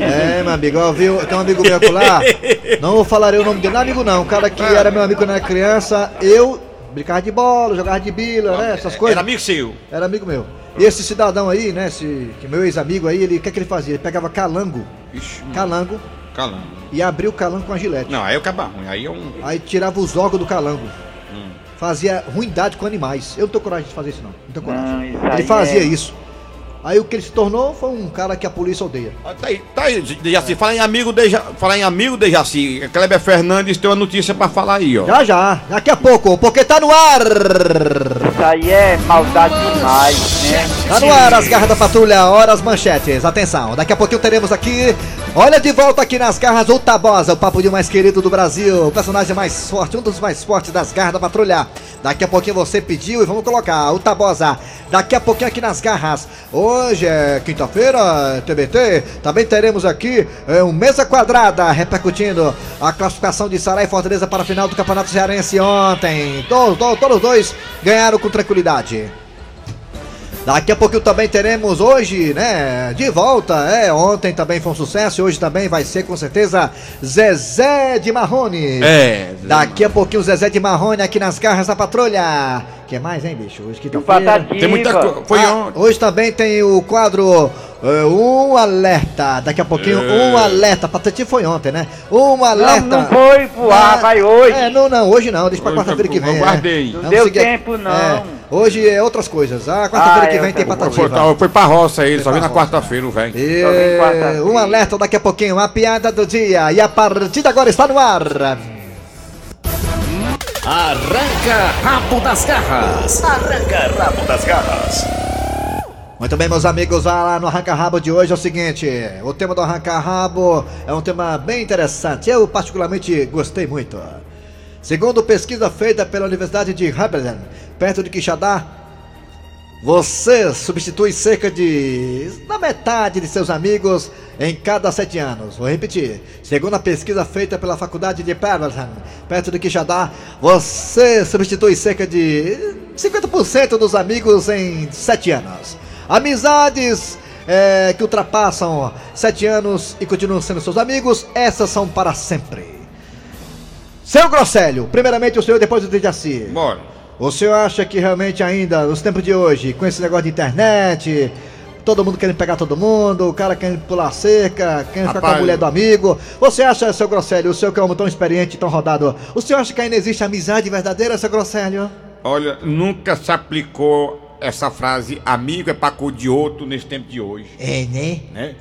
É, 0.00 0.42
meu 0.42 0.52
amigo, 0.52 0.78
ó, 0.78 0.90
viu? 0.92 1.18
Tem 1.26 1.36
um 1.36 1.40
amigo 1.40 1.62
meu 1.62 1.92
lá, 1.92 2.20
não 2.80 3.04
falarei 3.04 3.38
o 3.40 3.44
nome 3.44 3.60
dele, 3.60 3.74
não 3.74 3.80
é 3.80 3.82
amigo 3.82 4.02
não, 4.04 4.22
um 4.22 4.24
cara 4.24 4.48
que 4.48 4.62
era 4.62 4.90
meu 4.90 5.02
amigo 5.02 5.20
quando 5.20 5.30
era 5.30 5.40
criança, 5.40 6.12
eu 6.22 6.60
brincava 6.92 7.20
de 7.20 7.30
bola, 7.30 7.76
jogava 7.76 8.00
de 8.00 8.10
bila, 8.10 8.56
né, 8.56 8.72
essas 8.74 8.96
coisas. 8.96 9.12
Era 9.12 9.20
amigo 9.20 9.38
seu. 9.40 9.74
Era 9.92 10.06
amigo 10.06 10.24
meu. 10.24 10.46
E 10.78 10.84
esse 10.84 11.02
cidadão 11.02 11.50
aí, 11.50 11.72
né, 11.72 11.88
esse 11.88 12.30
que 12.40 12.48
meu 12.48 12.64
ex-amigo 12.64 13.06
aí, 13.06 13.22
ele, 13.22 13.36
o 13.36 13.40
que 13.40 13.48
é 13.50 13.52
que 13.52 13.58
ele 13.58 13.66
fazia? 13.66 13.94
Ele 13.94 14.02
pegava 14.02 14.30
calango, 14.30 14.84
Ixi, 15.12 15.42
calango, 15.52 16.00
calando. 16.36 16.62
e 16.92 17.02
abria 17.02 17.28
o 17.30 17.32
calango 17.32 17.64
com 17.64 17.72
a 17.72 17.78
gilete. 17.78 18.10
Não, 18.12 18.22
aí 18.22 18.34
é 18.34 18.38
o 18.38 18.40
caba 18.42 18.64
ruim, 18.64 18.86
aí 18.86 19.06
é 19.06 19.10
um. 19.10 19.32
Aí 19.42 19.58
tirava 19.58 19.98
os 19.98 20.16
órgãos 20.16 20.38
do 20.40 20.46
calango. 20.46 20.86
Hum. 21.34 21.48
Fazia 21.78 22.22
ruindade 22.34 22.76
com 22.76 22.86
animais. 22.86 23.34
Eu 23.36 23.42
não 23.42 23.48
tenho 23.48 23.64
coragem 23.64 23.88
de 23.88 23.94
fazer 23.94 24.10
isso 24.10 24.20
não. 24.22 24.30
Não 24.30 24.52
tenho 24.52 24.64
coragem. 24.64 25.12
Não, 25.12 25.32
ele 25.32 25.42
fazia 25.42 25.80
é- 25.80 25.84
isso. 25.84 26.14
Aí 26.84 27.00
o 27.00 27.04
que 27.04 27.16
ele 27.16 27.22
se 27.22 27.32
tornou 27.32 27.74
foi 27.74 27.88
um 27.88 28.08
cara 28.08 28.36
que 28.36 28.46
a 28.46 28.50
polícia 28.50 28.86
odeia. 28.86 29.12
Ah, 29.24 29.34
Tá 29.34 29.48
aí, 29.48 29.60
tá 29.74 29.82
aí, 29.84 30.00
Dejaci. 30.00 30.54
Fala 30.54 30.72
em 30.76 30.78
amigo, 30.78 31.12
Deja, 31.12 31.40
fala 31.58 31.76
em 31.76 31.82
amigo, 31.82 32.16
Dejaci. 32.16 32.88
Kleber 32.92 33.18
Fernandes 33.18 33.76
tem 33.76 33.90
uma 33.90 33.96
notícia 33.96 34.32
pra 34.32 34.48
falar 34.48 34.76
aí, 34.76 34.96
ó. 34.96 35.04
Já 35.04 35.24
já, 35.24 35.60
daqui 35.68 35.90
a 35.90 35.96
pouco, 35.96 36.38
porque 36.38 36.64
tá 36.64 36.78
no 36.78 36.88
ar. 36.92 37.22
Isso 37.22 38.44
aí 38.44 38.70
é 38.70 38.96
maldade 38.98 39.54
né? 39.86 40.66
Tá 40.88 40.98
no 40.98 41.12
ar 41.12 41.32
as 41.32 41.46
garras 41.46 41.68
da 41.68 41.76
patrulha, 41.76 42.26
horas 42.26 42.60
manchetes. 42.60 43.24
Atenção, 43.24 43.76
daqui 43.76 43.92
a 43.92 43.96
pouquinho 43.96 44.20
teremos 44.20 44.50
aqui. 44.50 44.94
Olha 45.34 45.60
de 45.60 45.70
volta 45.70 46.02
aqui 46.02 46.18
nas 46.18 46.38
garras 46.38 46.68
o 46.68 46.78
Tabosa, 46.78 47.34
o 47.34 47.36
papo 47.36 47.62
de 47.62 47.70
mais 47.70 47.88
querido 47.88 48.20
do 48.20 48.28
Brasil. 48.28 48.88
O 48.88 48.90
personagem 48.90 49.34
mais 49.34 49.70
forte, 49.70 49.96
um 49.96 50.02
dos 50.02 50.18
mais 50.18 50.42
fortes 50.42 50.72
das 50.72 50.92
garras 50.92 51.12
da 51.12 51.20
patrulha. 51.20 51.68
Daqui 52.02 52.24
a 52.24 52.28
pouquinho 52.28 52.54
você 52.54 52.80
pediu 52.80 53.22
e 53.22 53.26
vamos 53.26 53.44
colocar 53.44 53.92
o 53.92 53.98
Tabosa. 54.00 54.58
Daqui 54.90 55.14
a 55.14 55.20
pouquinho 55.20 55.48
aqui 55.48 55.60
nas 55.60 55.80
garras. 55.80 56.26
Hoje 56.52 57.06
é 57.06 57.40
quinta-feira, 57.44 58.42
TBT. 58.44 59.04
Também 59.22 59.46
teremos 59.46 59.84
aqui 59.84 60.26
é, 60.48 60.64
um 60.64 60.72
mesa 60.72 61.06
quadrada 61.06 61.70
repercutindo 61.70 62.52
a 62.80 62.92
classificação 62.92 63.48
de 63.48 63.58
Sará 63.58 63.84
e 63.84 63.86
Fortaleza 63.86 64.26
para 64.26 64.42
a 64.42 64.46
final 64.46 64.66
do 64.66 64.74
Campeonato 64.74 65.10
Cearense 65.10 65.60
ontem. 65.60 66.44
Todos, 66.48 66.76
todos, 66.76 66.98
todos 66.98 67.20
dois 67.20 67.54
ganharam 67.84 68.18
com 68.18 68.28
tranquilidade. 68.28 69.25
Daqui 70.46 70.70
a 70.70 70.76
pouquinho 70.76 71.00
também 71.02 71.28
teremos 71.28 71.80
hoje, 71.80 72.32
né? 72.32 72.94
De 72.96 73.10
volta, 73.10 73.54
é. 73.68 73.92
Ontem 73.92 74.32
também 74.32 74.60
foi 74.60 74.70
um 74.70 74.74
sucesso, 74.76 75.24
hoje 75.24 75.40
também 75.40 75.66
vai 75.68 75.82
ser 75.84 76.04
com 76.04 76.16
certeza 76.16 76.70
Zezé 77.04 77.98
de 77.98 78.12
Marrone. 78.12 78.80
É. 78.80 79.30
Daqui 79.42 79.84
a 79.84 79.90
pouquinho 79.90 80.22
Zezé 80.22 80.48
de 80.48 80.60
Marrone 80.60 81.02
aqui 81.02 81.18
nas 81.18 81.40
garras 81.40 81.66
da 81.66 81.74
patrulha. 81.74 82.62
que 82.86 82.96
mais, 83.00 83.24
hein, 83.24 83.34
bicho? 83.34 83.64
Hoje 83.68 83.80
que 83.80 83.88
E 83.92 83.96
o 83.96 84.00
Patativa. 84.00 84.54
Tem 84.60 84.68
muita 84.68 84.92
coisa. 84.92 85.22
Foi 85.26 85.40
Ah, 85.40 85.52
ontem. 85.52 85.80
hoje 85.80 85.98
também 85.98 86.30
tem 86.30 86.62
o 86.62 86.80
quadro 86.82 87.50
é, 87.82 88.04
Um 88.04 88.56
Alerta. 88.56 89.40
Daqui 89.44 89.60
a 89.60 89.64
pouquinho, 89.64 89.98
Um 90.00 90.36
Alerta. 90.38 90.86
Patati 90.86 91.24
foi 91.24 91.44
ontem, 91.44 91.72
né? 91.72 91.88
Um 92.08 92.44
Alerta. 92.44 92.82
Não, 92.86 93.00
não 93.02 93.08
foi 93.08 93.46
pro 93.48 93.72
ar, 93.72 93.94
Ah, 93.94 93.96
vai 93.96 94.22
hoje. 94.22 94.52
É, 94.56 94.70
não, 94.70 94.88
não, 94.88 95.10
hoje 95.10 95.32
não. 95.32 95.48
Deixa 95.48 95.60
pra 95.64 95.72
quarta-feira 95.72 96.04
tá- 96.04 96.12
que 96.14 96.20
vem. 96.20 96.30
eu 96.30 96.36
é. 96.36 96.38
guardei. 96.38 96.84
Não 96.92 96.92
Vamos 97.02 97.10
deu 97.10 97.24
seguir- 97.24 97.40
tempo, 97.40 97.76
não. 97.76 97.90
É, 97.90 98.22
hoje 98.50 98.88
é 98.88 99.02
outras 99.02 99.28
coisas. 99.28 99.68
Ah, 99.68 99.88
quarta-feira 99.88 100.22
Ah, 100.22 100.26
que 100.26 100.36
é, 100.36 100.40
vem 100.40 100.52
tem 100.52 100.64
tá. 100.64 100.76
Foi, 100.76 101.08
patativa. 101.08 101.34
foi 101.36 101.48
pra 101.48 101.64
roça 101.64 102.06
ele, 102.06 102.22
só 102.22 102.30
vem 102.32 102.40
na 102.40 102.50
quarta-feira, 102.50 103.08
velho. 103.10 103.38
E, 103.38 104.42
um 104.42 104.56
alerta 104.58 104.96
daqui 104.98 105.16
a 105.16 105.20
pouquinho, 105.20 105.58
a 105.58 105.68
piada 105.68 106.10
do 106.12 106.26
dia. 106.26 106.72
E 106.72 106.80
a 106.80 106.88
partida 106.88 107.48
agora 107.50 107.70
está 107.70 107.86
no 107.88 107.98
ar. 107.98 108.22
Arranca 110.64 111.70
rabo 111.82 112.20
das 112.20 112.44
garras. 112.44 113.22
Arranca 113.24 113.94
rabo 113.98 114.26
das 114.26 114.44
garras. 114.44 115.04
Muito 116.18 116.34
bem, 116.36 116.48
meus 116.48 116.64
amigos, 116.64 117.04
lá 117.04 117.38
no 117.38 117.46
Arranca 117.46 117.74
Rabo 117.74 118.00
de 118.00 118.10
hoje 118.10 118.32
é 118.32 118.34
o 118.34 118.38
seguinte: 118.38 118.88
o 119.22 119.34
tema 119.34 119.54
do 119.54 119.60
Arranca 119.60 119.98
Rabo 119.98 120.64
é 120.86 120.92
um 120.92 121.02
tema 121.02 121.36
bem 121.36 121.62
interessante. 121.62 122.30
Eu, 122.30 122.48
particularmente, 122.48 123.26
gostei 123.26 123.66
muito. 123.66 123.98
Segundo 124.86 125.20
pesquisa 125.20 125.68
feita 125.68 126.06
pela 126.06 126.26
Universidade 126.26 126.72
de 126.72 126.88
Aberdeen, 126.96 127.40
perto 127.76 128.04
de 128.04 128.08
Quixadá, 128.08 128.64
você 129.82 130.54
substitui 130.54 131.12
cerca 131.12 131.50
de. 131.50 132.30
na 132.46 132.56
metade 132.56 133.20
de 133.20 133.26
seus 133.26 133.50
amigos 133.50 134.12
em 134.38 134.54
cada 134.54 134.92
sete 134.92 135.18
anos. 135.18 135.56
Vou 135.56 135.68
repetir. 135.68 136.22
Segundo 136.40 136.74
a 136.74 136.78
pesquisa 136.78 137.24
feita 137.24 137.58
pela 137.58 137.76
Faculdade 137.76 138.22
de 138.22 138.30
Aberdeen, 138.30 138.86
perto 139.28 139.50
de 139.50 139.58
Quixadá, 139.58 140.12
você 140.40 141.24
substitui 141.24 141.74
cerca 141.74 142.06
de 142.06 142.56
50% 142.96 143.76
dos 143.76 143.92
amigos 143.92 144.48
em 144.48 144.88
sete 144.92 145.32
anos. 145.32 145.76
Amizades 146.08 147.18
é, 147.48 147.92
que 147.92 148.04
ultrapassam 148.04 148.94
sete 149.16 149.46
anos 149.46 149.96
e 150.00 150.06
continuam 150.06 150.40
sendo 150.40 150.60
seus 150.60 150.78
amigos, 150.78 151.26
essas 151.34 151.70
são 151.70 151.88
para 151.88 152.14
sempre. 152.14 152.75
Seu 154.06 154.28
Grosselho, 154.28 154.88
primeiramente 154.92 155.36
o 155.36 155.42
senhor, 155.42 155.58
depois 155.58 155.84
o 155.84 155.88
Dejaci. 155.88 156.46
Bora. 156.52 156.78
O 157.18 157.32
senhor 157.32 157.54
acha 157.54 157.84
que 157.84 157.98
realmente 157.98 158.40
ainda, 158.40 158.86
nos 158.86 159.02
tempos 159.02 159.20
de 159.20 159.34
hoje, 159.34 159.72
com 159.72 159.84
esse 159.84 160.00
negócio 160.00 160.22
de 160.22 160.28
internet, 160.28 161.32
todo 161.84 162.04
mundo 162.04 162.16
querendo 162.16 162.36
pegar 162.36 162.54
todo 162.54 162.76
mundo, 162.76 163.28
o 163.28 163.34
cara 163.34 163.56
querendo 163.56 163.80
pular 163.80 164.12
cerca, 164.12 164.86
querendo 164.92 165.08
ficar 165.08 165.20
com 165.20 165.26
a 165.26 165.38
mulher 165.38 165.58
do 165.58 165.64
amigo, 165.66 166.16
você 166.38 166.62
acha, 166.62 166.92
seu 166.92 167.08
Grosselho, 167.08 167.50
o 167.50 167.54
senhor 167.54 167.72
que 167.72 167.80
é 167.80 167.82
um 167.82 167.86
homem 167.86 167.96
tão 167.96 168.06
experiente, 168.06 168.56
tão 168.56 168.68
rodado, 168.68 169.16
o 169.34 169.40
senhor 169.42 169.58
acha 169.58 169.74
que 169.74 169.80
ainda 169.80 169.96
existe 169.96 170.22
amizade 170.22 170.70
verdadeira, 170.70 171.18
seu 171.18 171.28
Grosselho? 171.28 171.90
Olha, 172.22 172.58
nunca 172.62 173.16
se 173.16 173.32
aplicou 173.32 174.38
essa 174.40 174.70
frase 174.70 175.20
amigo 175.26 175.68
é 175.68 175.74
pra 175.74 175.90
cu 175.90 176.12
de 176.12 176.28
outro 176.28 176.64
nesse 176.64 176.86
tempo 176.86 177.08
de 177.08 177.20
hoje, 177.20 177.48
É, 177.58 177.84
né? 177.86 178.20
né? 178.32 178.54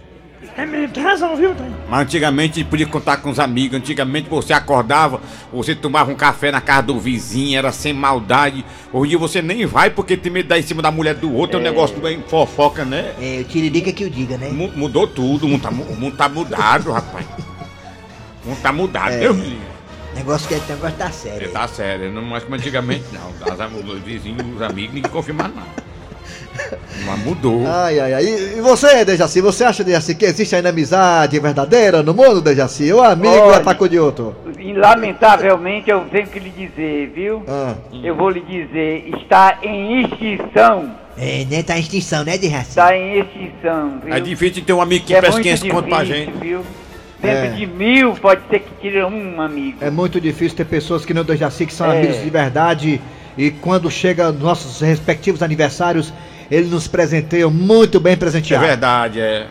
É 0.58 0.66
mesmo, 0.66 0.90
tem 0.94 1.04
razão, 1.04 1.36
viu? 1.36 1.54
Mas 1.90 2.02
antigamente 2.02 2.64
podia 2.64 2.86
contar 2.88 3.18
com 3.18 3.30
os 3.30 3.40
amigos, 3.40 3.78
antigamente 3.78 4.30
você 4.30 4.54
acordava, 4.54 5.20
você 5.52 5.74
tomava 5.76 6.12
um 6.12 6.16
café 6.16 6.52
na 6.52 6.62
casa 6.62 6.84
do 6.84 7.00
vizinho, 7.00 7.58
era 7.58 7.72
sem 7.72 7.94
maldade. 7.94 8.66
Hoje 8.94 9.16
você 9.16 9.42
nem 9.42 9.66
vai 9.66 9.90
porque 9.90 10.16
tem 10.18 10.32
medo 10.32 10.44
de 10.44 10.50
dar 10.50 10.60
em 10.60 10.64
cima 10.64 10.82
da 10.82 10.92
mulher 10.92 11.16
do 11.16 11.34
outro, 11.34 11.58
é, 11.58 11.60
um 11.60 11.64
negócio 11.64 11.98
bem 12.00 12.24
fofoca, 12.28 12.86
né? 12.86 13.14
É, 13.20 13.42
o 13.42 13.44
tiririca 13.46 13.92
que 13.92 14.06
o 14.06 14.10
diga, 14.10 14.38
né? 14.38 14.50
Mu- 14.50 14.72
Mudou 14.76 15.08
tudo, 15.08 15.46
o 15.46 15.50
mundo 15.50 15.62
tá, 15.62 15.70
o 15.70 15.96
mundo 15.96 16.16
tá 16.18 16.30
mudado, 16.30 16.92
rapaz. 16.92 17.26
O 18.46 18.50
mundo 18.50 18.62
tá 18.62 18.72
mudado, 18.72 19.12
É. 19.14 19.20
Deus. 19.20 19.38
Negócio 20.16 20.48
que 20.48 20.54
é 20.54 20.62
negócio 20.70 20.96
da 20.98 21.12
série. 21.12 21.46
É, 21.46 21.48
tá 21.50 21.68
sério, 21.68 22.10
não 22.12 22.22
mais 22.22 22.44
como 22.44 22.56
antigamente, 22.56 23.04
não. 23.12 23.54
As, 23.54 23.86
os 23.86 24.00
vizinhos, 24.00 24.42
os 24.56 24.62
amigos, 24.62 24.94
ninguém 24.96 25.12
confia 25.12 25.34
mais 25.34 25.54
nada. 25.54 25.68
Mas 27.06 27.20
mudou. 27.20 27.64
Ai, 27.68 28.00
ai, 28.00 28.14
ai. 28.14 28.26
E 28.58 28.62
você, 28.62 29.04
Dejaci, 29.06 29.42
você 29.42 29.64
acha, 29.64 29.84
Dejaci, 29.84 30.16
que 30.16 30.26
existe 30.26 30.56
ainda 30.56 30.70
amizade 30.70 31.40
verdadeira 31.40 32.02
no 32.02 32.14
mundo, 32.14 32.42
Dejaci? 32.42 32.92
O 32.94 33.02
amigo 33.04 33.34
Olha. 33.36 33.58
é 33.58 33.60
pra 33.60 33.76
cu 33.76 33.88
de 33.90 34.00
outro? 34.00 34.36
E, 34.58 34.74
lamentavelmente 34.74 35.90
eu 35.90 36.02
tenho 36.12 36.28
que 36.28 36.40
lhe 36.40 36.50
dizer, 36.50 37.12
viu? 37.14 37.44
Ah. 37.48 37.76
Eu 38.04 38.16
vou 38.16 38.30
lhe 38.30 38.42
dizer, 38.42 39.10
está 39.18 39.60
em 39.62 40.02
extinção. 40.04 40.92
É, 41.18 41.46
né? 41.50 41.64
Tá 41.64 41.78
em 41.78 41.82
extinção, 41.82 42.24
né, 42.24 42.38
Dejaci? 42.38 42.70
Está 42.70 42.96
em 42.98 43.20
extinção, 43.20 44.00
viu? 44.04 44.14
É 44.14 44.20
difícil 44.20 44.64
ter 44.64 44.74
um 44.74 44.82
amigo 44.82 45.06
que 45.06 45.14
é 45.14 45.20
presta 45.20 45.36
muito 45.36 45.44
500 45.44 45.72
conto 45.72 45.90
pra 45.90 46.04
difícil, 46.04 46.26
gente. 46.26 46.38
viu? 46.40 46.62
Dentro 47.22 47.46
É. 47.46 47.50
de 47.50 47.66
mil 47.66 48.14
pode 48.14 48.42
ser 48.50 48.60
que 48.60 48.70
tire 48.82 49.04
um 49.04 49.42
amigo. 49.42 49.78
É 49.82 49.90
muito 49.90 50.20
difícil 50.20 50.58
ter 50.58 50.66
pessoas 50.66 51.06
que 51.06 51.14
nem 51.14 51.22
o 51.22 51.24
Dejaci, 51.24 51.66
que 51.66 51.74
são 51.74 51.90
É. 51.92 51.98
amigos 52.00 52.22
de 52.22 52.30
verdade. 52.30 53.02
E 53.38 53.52
quando 53.52 53.90
chega 53.92 54.32
nos 54.32 54.42
nossos 54.42 54.80
respectivos 54.82 55.44
aniversários, 55.44 56.14
eles 56.50 56.70
nos 56.70 56.88
presenteiam 56.88 57.52
muito 57.52 58.00
bem 58.00 58.14
É 58.14 58.16
presenteados. 58.16 58.68
verdade, 58.68 59.20
é. 59.20 59.48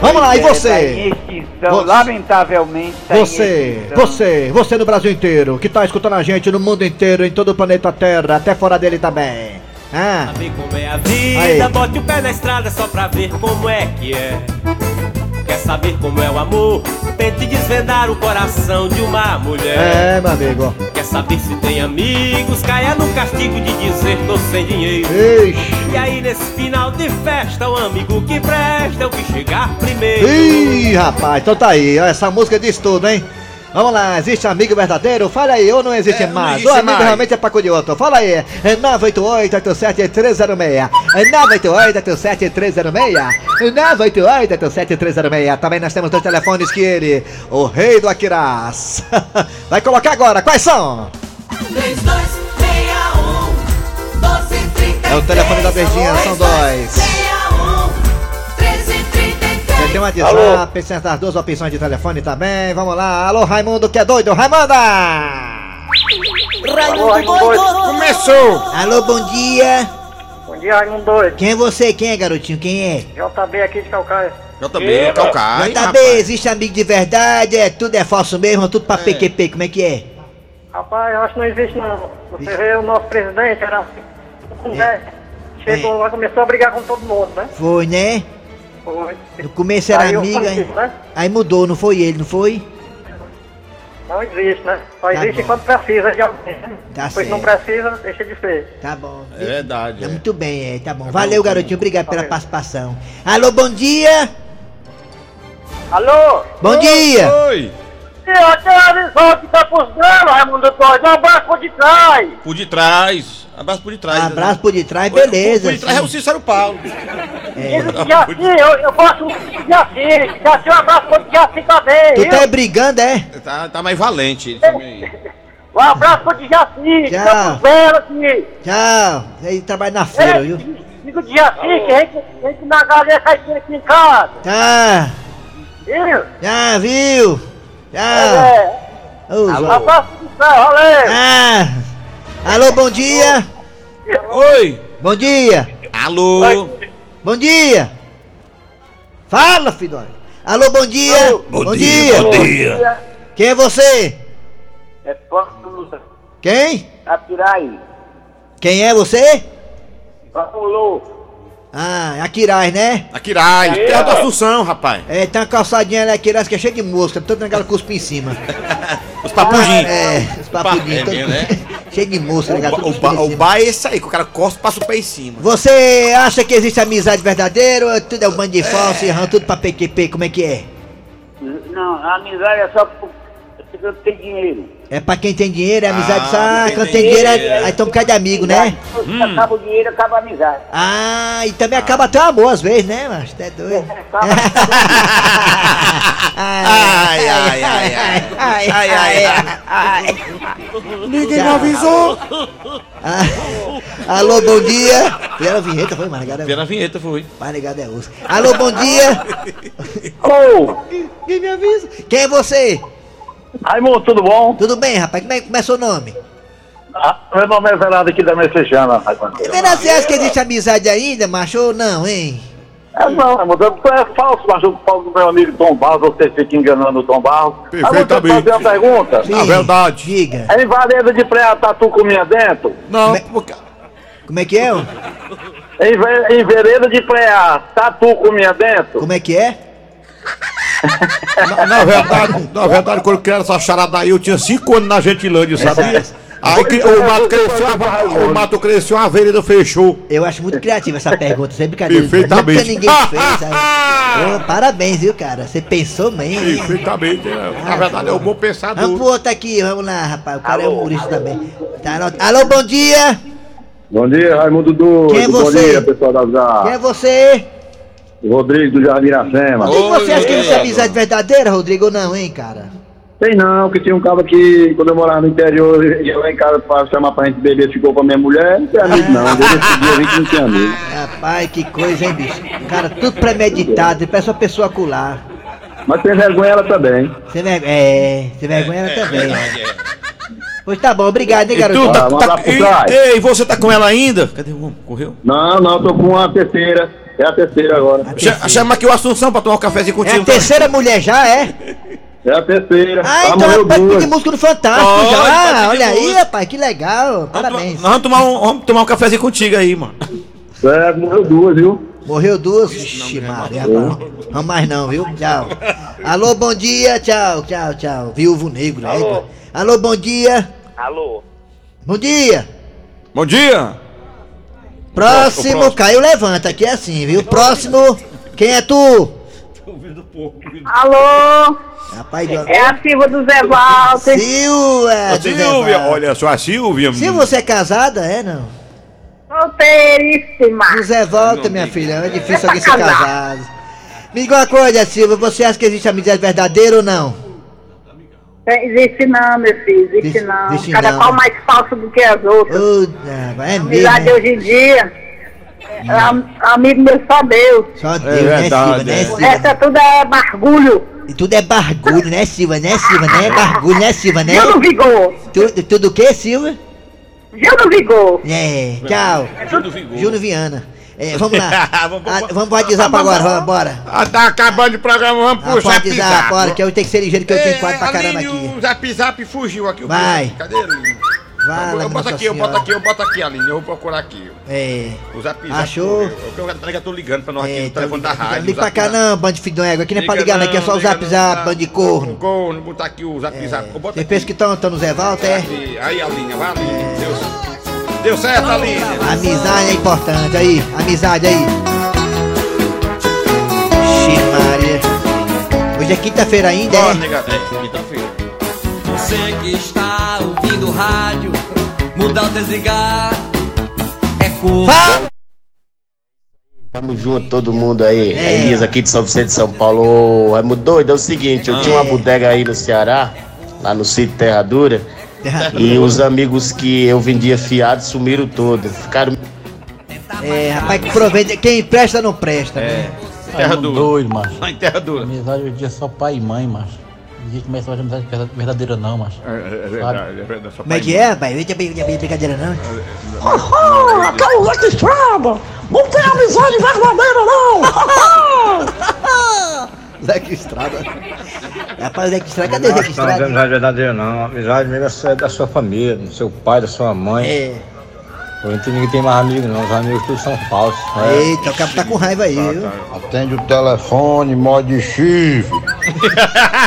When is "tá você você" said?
3.06-4.50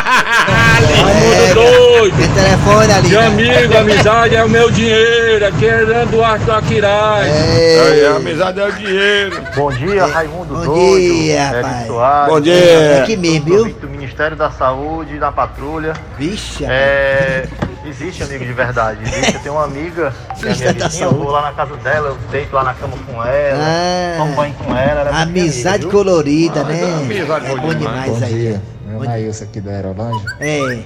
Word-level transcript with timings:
É, 0.77 1.53
doido! 1.53 2.17
Tem 2.17 2.29
telefone 2.33 2.93
ali. 2.93 3.09
Meu 3.09 3.19
né? 3.21 3.27
amigo, 3.27 3.77
amizade 3.77 4.35
é 4.35 4.43
o 4.43 4.49
meu 4.49 4.69
dinheiro. 4.71 5.45
Aqui 5.47 5.65
é 5.67 5.75
Leandro 5.77 6.17
Duarte 6.17 6.45
do 6.45 6.51
Aquiraz. 6.51 7.31
Aí, 7.31 8.05
a 8.05 8.15
amizade 8.15 8.59
é 8.59 8.65
o 8.67 8.71
dinheiro. 8.73 9.41
Bom 9.55 9.71
dia, 9.71 10.05
Raimundo 10.05 10.53
Bom 10.55 10.63
Doido. 10.65 11.13
dia, 11.23 11.43
rapaz. 11.47 11.87
Soares. 11.87 12.33
Bom 12.33 12.41
dia. 12.41 12.53
É 12.53 13.01
aqui 13.01 13.15
mesmo, 13.17 13.45
viu? 13.45 13.65
Do 13.73 13.89
Ministério 13.89 14.35
da 14.37 14.51
Saúde, 14.51 15.17
da 15.17 15.31
Patrulha. 15.31 15.93
Vixe, 16.17 16.65
É, 16.65 17.45
existe 17.85 18.23
amigo 18.23 18.45
de 18.45 18.53
verdade. 18.53 18.99
Existe. 19.03 19.33
Eu 19.35 19.39
tenho 19.41 19.55
uma 19.55 19.63
amiga, 19.65 20.13
que 20.37 20.45
é 20.47 20.53
minha 20.55 20.73
vizinha, 20.73 21.05
eu 21.05 21.11
vou 21.13 21.31
lá 21.31 21.41
na 21.41 21.51
casa 21.53 21.75
dela, 21.77 22.09
eu 22.09 22.17
deito 22.31 22.53
lá 22.55 22.63
na 22.63 22.73
cama 22.73 22.93
com 23.07 23.23
ela, 23.23 23.59
Ah. 23.63 24.15
tomo 24.17 24.35
banho 24.35 24.53
com 24.55 24.75
ela. 24.77 25.01
ela 25.01 25.09
é 25.19 25.21
Amizade 25.23 25.75
amiga, 25.83 25.91
colorida, 25.91 26.61
Ah, 26.61 26.63
né? 26.65 26.93
amizade 27.01 27.45
É 27.45 27.55
bom 27.55 27.73
demais. 27.73 28.03
demais 28.13 28.23
aí. 28.23 28.59
Meu 28.85 28.99
Nailson 29.03 29.43
aqui 29.45 29.61
da 29.61 29.71
Aerolândia. 29.71 30.21
É. 30.39 30.83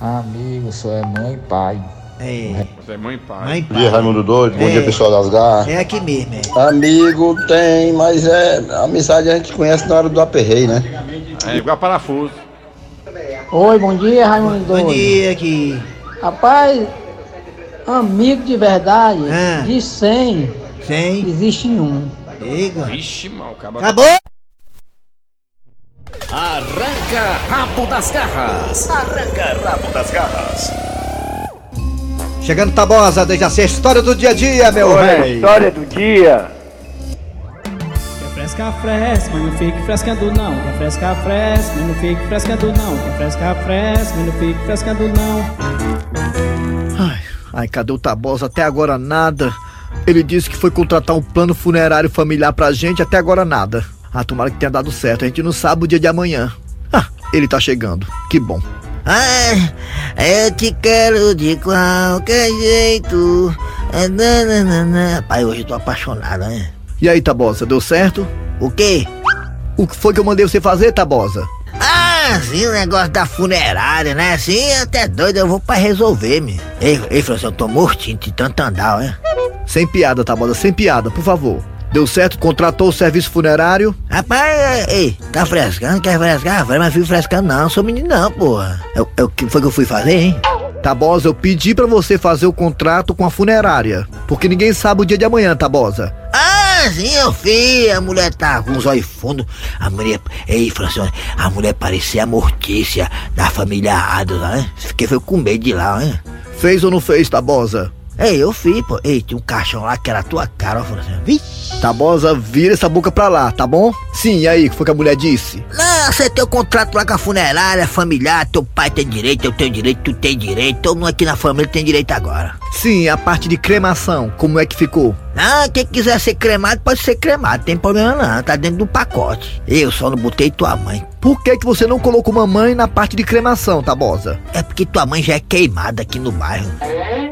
Amigo, 0.00 0.72
só 0.72 0.90
é 0.92 1.02
mãe 1.02 1.34
e 1.34 1.36
pai. 1.48 1.80
É. 2.18 2.66
Você 2.80 2.92
é 2.92 2.96
mãe 2.96 3.14
e 3.14 3.18
pai. 3.18 3.44
Mãe 3.44 3.58
e 3.58 3.62
Bom 3.62 3.74
dia, 3.78 3.90
Raimundo 3.90 4.22
Doido. 4.22 4.56
Bom 4.56 4.66
É. 4.66 4.70
dia, 4.70 4.82
pessoal 4.82 5.10
das 5.10 5.28
garras. 5.30 5.68
É 5.68 5.78
aqui 5.78 6.00
mesmo, 6.00 6.34
é. 6.34 6.68
Amigo 6.68 7.36
tem, 7.46 7.92
mas 7.92 8.26
é. 8.26 8.58
Amizade 8.82 9.30
a 9.30 9.36
gente 9.36 9.52
conhece 9.52 9.86
na 9.88 9.94
hora 9.96 10.08
do 10.08 10.20
aperreio, 10.20 10.68
né? 10.68 10.82
É 11.46 11.56
igual 11.56 11.76
parafuso. 11.76 12.32
Oi, 13.52 13.78
bom 13.78 13.96
dia, 13.96 14.26
Raimundo 14.26 14.58
Bom 14.64 14.74
Doido. 14.74 14.92
dia 14.92 15.30
aqui. 15.30 15.80
Rapaz, 16.20 16.86
amigo 17.86 18.42
de 18.44 18.56
verdade, 18.56 19.20
Ah. 19.30 19.62
de 19.64 19.80
100, 19.80 20.50
100. 20.82 21.28
existe 21.28 21.68
um. 21.68 22.08
Diga. 22.40 22.84
Vixe, 22.86 23.28
mal, 23.28 23.52
acaba. 23.52 23.78
Acabou? 23.80 24.04
Arranca 27.06 27.38
rabo 27.48 27.86
das 27.86 28.10
garras. 28.10 28.90
Arranca 28.90 29.60
rabo 29.64 29.92
das 29.92 30.10
garras. 30.10 30.72
Chegando 32.42 32.72
Tabosa, 32.72 33.24
desde 33.24 33.44
a 33.44 33.50
sexta 33.50 33.76
história 33.76 34.02
do 34.02 34.12
dia 34.12 34.30
a 34.30 34.34
dia, 34.34 34.72
meu 34.72 34.96
rei. 34.96 35.36
história 35.36 35.70
do 35.70 35.86
dia. 35.86 36.50
Fresca, 38.34 38.72
fresca, 38.82 39.30
mas 39.32 39.42
não 39.42 39.52
fique 39.52 39.82
frescando 39.82 40.32
não. 40.32 40.60
Quer 40.60 40.78
fresca, 40.78 41.14
fresca, 41.22 41.74
mas 41.76 41.86
não 41.86 41.94
fique 41.94 42.26
frescando 42.26 42.66
não. 42.66 42.98
Quer 42.98 43.16
fresca, 43.18 43.54
fresca, 43.64 44.14
mas 44.16 44.26
não 44.26 44.32
fique 44.32 44.64
frescando 44.64 45.08
não. 45.08 45.46
Ai, 46.98 47.20
ai, 47.52 47.68
cadê 47.68 47.92
o 47.92 47.98
Tabosa? 48.00 48.46
Até 48.46 48.64
agora 48.64 48.98
nada. 48.98 49.54
Ele 50.08 50.24
disse 50.24 50.50
que 50.50 50.56
foi 50.56 50.72
contratar 50.72 51.14
um 51.14 51.22
plano 51.22 51.54
funerário 51.54 52.10
familiar 52.10 52.52
pra 52.52 52.72
gente, 52.72 53.00
até 53.00 53.16
agora 53.16 53.44
nada. 53.44 53.84
Ah, 54.12 54.24
tomara 54.24 54.50
que 54.50 54.56
tenha 54.56 54.70
dado 54.70 54.90
certo, 54.90 55.24
a 55.24 55.28
gente 55.28 55.40
não 55.40 55.52
sabe 55.52 55.84
o 55.84 55.86
dia 55.86 56.00
de 56.00 56.08
amanhã. 56.08 56.52
Ah, 57.36 57.38
ele 57.38 57.46
tá 57.46 57.60
chegando, 57.60 58.06
que 58.30 58.40
bom. 58.40 58.58
Ai, 59.04 59.70
eu 60.46 60.50
te 60.52 60.74
quero 60.80 61.34
de 61.34 61.56
qualquer 61.56 62.48
jeito. 62.48 63.54
Nananana. 63.92 65.22
Pai, 65.28 65.44
hoje 65.44 65.60
eu 65.60 65.66
tô 65.66 65.74
apaixonado, 65.74 66.40
né? 66.40 66.70
E 67.00 67.08
aí, 67.08 67.20
Tabosa, 67.20 67.66
deu 67.66 67.78
certo? 67.78 68.26
O 68.58 68.70
quê? 68.70 69.06
O 69.76 69.86
que 69.86 69.94
foi 69.94 70.14
que 70.14 70.20
eu 70.20 70.24
mandei 70.24 70.48
você 70.48 70.62
fazer, 70.62 70.92
Tabosa? 70.92 71.46
Ah, 71.78 72.40
sim, 72.40 72.66
o 72.66 72.72
negócio 72.72 73.10
da 73.10 73.26
funerária, 73.26 74.14
né? 74.14 74.32
Assim, 74.32 74.72
até 74.72 75.06
doido, 75.06 75.36
eu 75.36 75.46
vou 75.46 75.60
pra 75.60 75.74
resolver, 75.74 76.40
me. 76.40 76.58
Ei, 76.80 76.98
ei, 77.10 77.22
Francisco, 77.22 77.48
eu 77.48 77.52
tô 77.52 77.68
mortinho 77.68 78.16
de 78.16 78.32
tanto 78.32 78.60
andar, 78.60 78.98
né? 78.98 79.14
Sem 79.66 79.86
piada, 79.86 80.24
Tabosa, 80.24 80.54
sem 80.54 80.72
piada, 80.72 81.10
por 81.10 81.22
favor. 81.22 81.62
Deu 81.96 82.06
certo? 82.06 82.38
Contratou 82.38 82.90
o 82.90 82.92
serviço 82.92 83.30
funerário? 83.30 83.96
Rapaz, 84.10 84.86
ei, 84.88 85.16
tá 85.32 85.46
frescando? 85.46 85.98
Quer 86.02 86.18
frescar? 86.18 86.66
Mas 86.66 86.92
fico 86.92 87.06
frescando 87.06 87.48
não, 87.48 87.70
sou 87.70 87.82
menino 87.82 88.06
não, 88.06 88.30
porra. 88.30 88.84
Eu, 88.94 89.08
eu, 89.16 89.30
que 89.30 89.48
foi 89.48 89.62
que 89.62 89.66
eu 89.66 89.70
fui 89.70 89.86
fazer, 89.86 90.12
hein? 90.12 90.40
Tabosa, 90.82 91.28
eu 91.28 91.32
pedi 91.32 91.74
pra 91.74 91.86
você 91.86 92.18
fazer 92.18 92.44
o 92.44 92.52
contrato 92.52 93.14
com 93.14 93.24
a 93.24 93.30
funerária. 93.30 94.06
Porque 94.28 94.46
ninguém 94.46 94.74
sabe 94.74 95.00
o 95.00 95.04
dia 95.06 95.16
de 95.16 95.24
amanhã, 95.24 95.56
Tabosa. 95.56 96.14
Ah, 96.34 96.90
sim, 96.92 97.14
eu 97.14 97.32
fiz. 97.32 97.90
A 97.90 98.00
mulher 98.02 98.34
tá 98.34 98.62
com 98.62 98.72
os 98.72 98.84
olhos 98.84 99.06
fundos. 99.06 99.46
A 99.80 99.88
mulher. 99.88 100.20
Ei, 100.46 100.68
Francione, 100.68 101.10
a 101.38 101.48
mulher 101.48 101.72
parecia 101.72 102.24
a 102.24 102.26
Mortícia 102.26 103.10
da 103.34 103.48
família 103.48 103.96
Adams, 103.96 104.42
né? 104.42 104.70
Fiquei 104.76 105.06
foi 105.06 105.18
com 105.18 105.38
medo 105.38 105.64
de 105.64 105.72
lá, 105.72 105.96
né? 105.96 106.20
Fez 106.58 106.84
ou 106.84 106.90
não 106.90 107.00
fez, 107.00 107.30
Tabosa? 107.30 107.90
Ei, 108.18 108.42
eu 108.42 108.52
fiz, 108.52 108.84
pô. 108.86 108.98
Ei, 109.04 109.20
tinha 109.20 109.36
um 109.36 109.40
caixão 109.40 109.82
lá 109.82 109.96
que 109.96 110.08
era 110.08 110.20
a 110.20 110.22
tua 110.22 110.46
cara, 110.46 110.80
ó, 110.80 110.84
Francione. 110.84 111.22
Vixe. 111.24 111.80
Tabosa, 111.80 112.34
vira 112.34 112.72
essa 112.72 112.88
boca 112.88 113.12
pra 113.12 113.28
lá, 113.28 113.50
tá 113.50 113.66
bom? 113.66 113.92
Sim, 114.12 114.38
e 114.38 114.48
aí, 114.48 114.66
o 114.66 114.70
que 114.70 114.76
foi 114.76 114.86
que 114.86 114.92
a 114.92 114.94
mulher 114.94 115.16
disse? 115.16 115.62
Não, 115.76 116.12
você 116.12 116.30
tem 116.30 116.42
o 116.42 116.46
contrato 116.46 116.94
lá 116.94 117.04
com 117.04 117.12
a 117.12 117.18
funerária, 117.18 117.86
familiar, 117.86 118.46
teu 118.46 118.62
pai 118.62 118.90
tem 118.90 119.06
direito, 119.06 119.44
eu 119.44 119.52
tenho 119.52 119.70
direito, 119.70 120.00
tu 120.02 120.14
tem 120.14 120.38
direito, 120.38 120.80
todo 120.80 120.96
mundo 120.96 121.08
aqui 121.08 121.24
na 121.24 121.36
família 121.36 121.70
tem 121.70 121.84
direito 121.84 122.12
agora. 122.12 122.54
Sim, 122.72 123.08
a 123.08 123.16
parte 123.16 123.48
de 123.48 123.56
cremação, 123.56 124.32
como 124.38 124.58
é 124.58 124.64
que 124.64 124.76
ficou? 124.76 125.14
Ah, 125.36 125.68
quem 125.72 125.84
quiser 125.84 126.18
ser 126.18 126.34
cremado 126.34 126.80
pode 126.80 127.00
ser 127.00 127.16
cremado, 127.16 127.64
tem 127.64 127.76
problema 127.76 128.14
não, 128.14 128.42
tá 128.42 128.56
dentro 128.56 128.78
do 128.78 128.86
pacote. 128.86 129.60
Eu 129.68 129.92
só 129.92 130.08
não 130.08 130.16
botei 130.16 130.50
tua 130.50 130.76
mãe. 130.76 131.04
Por 131.20 131.42
que 131.42 131.58
que 131.58 131.66
você 131.66 131.86
não 131.86 131.98
colocou 131.98 132.32
mamãe 132.32 132.74
na 132.74 132.88
parte 132.88 133.16
de 133.16 133.24
cremação, 133.24 133.82
Tabosa? 133.82 134.38
É 134.54 134.62
porque 134.62 134.86
tua 134.86 135.04
mãe 135.04 135.22
já 135.22 135.34
é 135.34 135.40
queimada 135.40 136.02
aqui 136.02 136.18
no 136.18 136.30
bairro. 136.32 136.70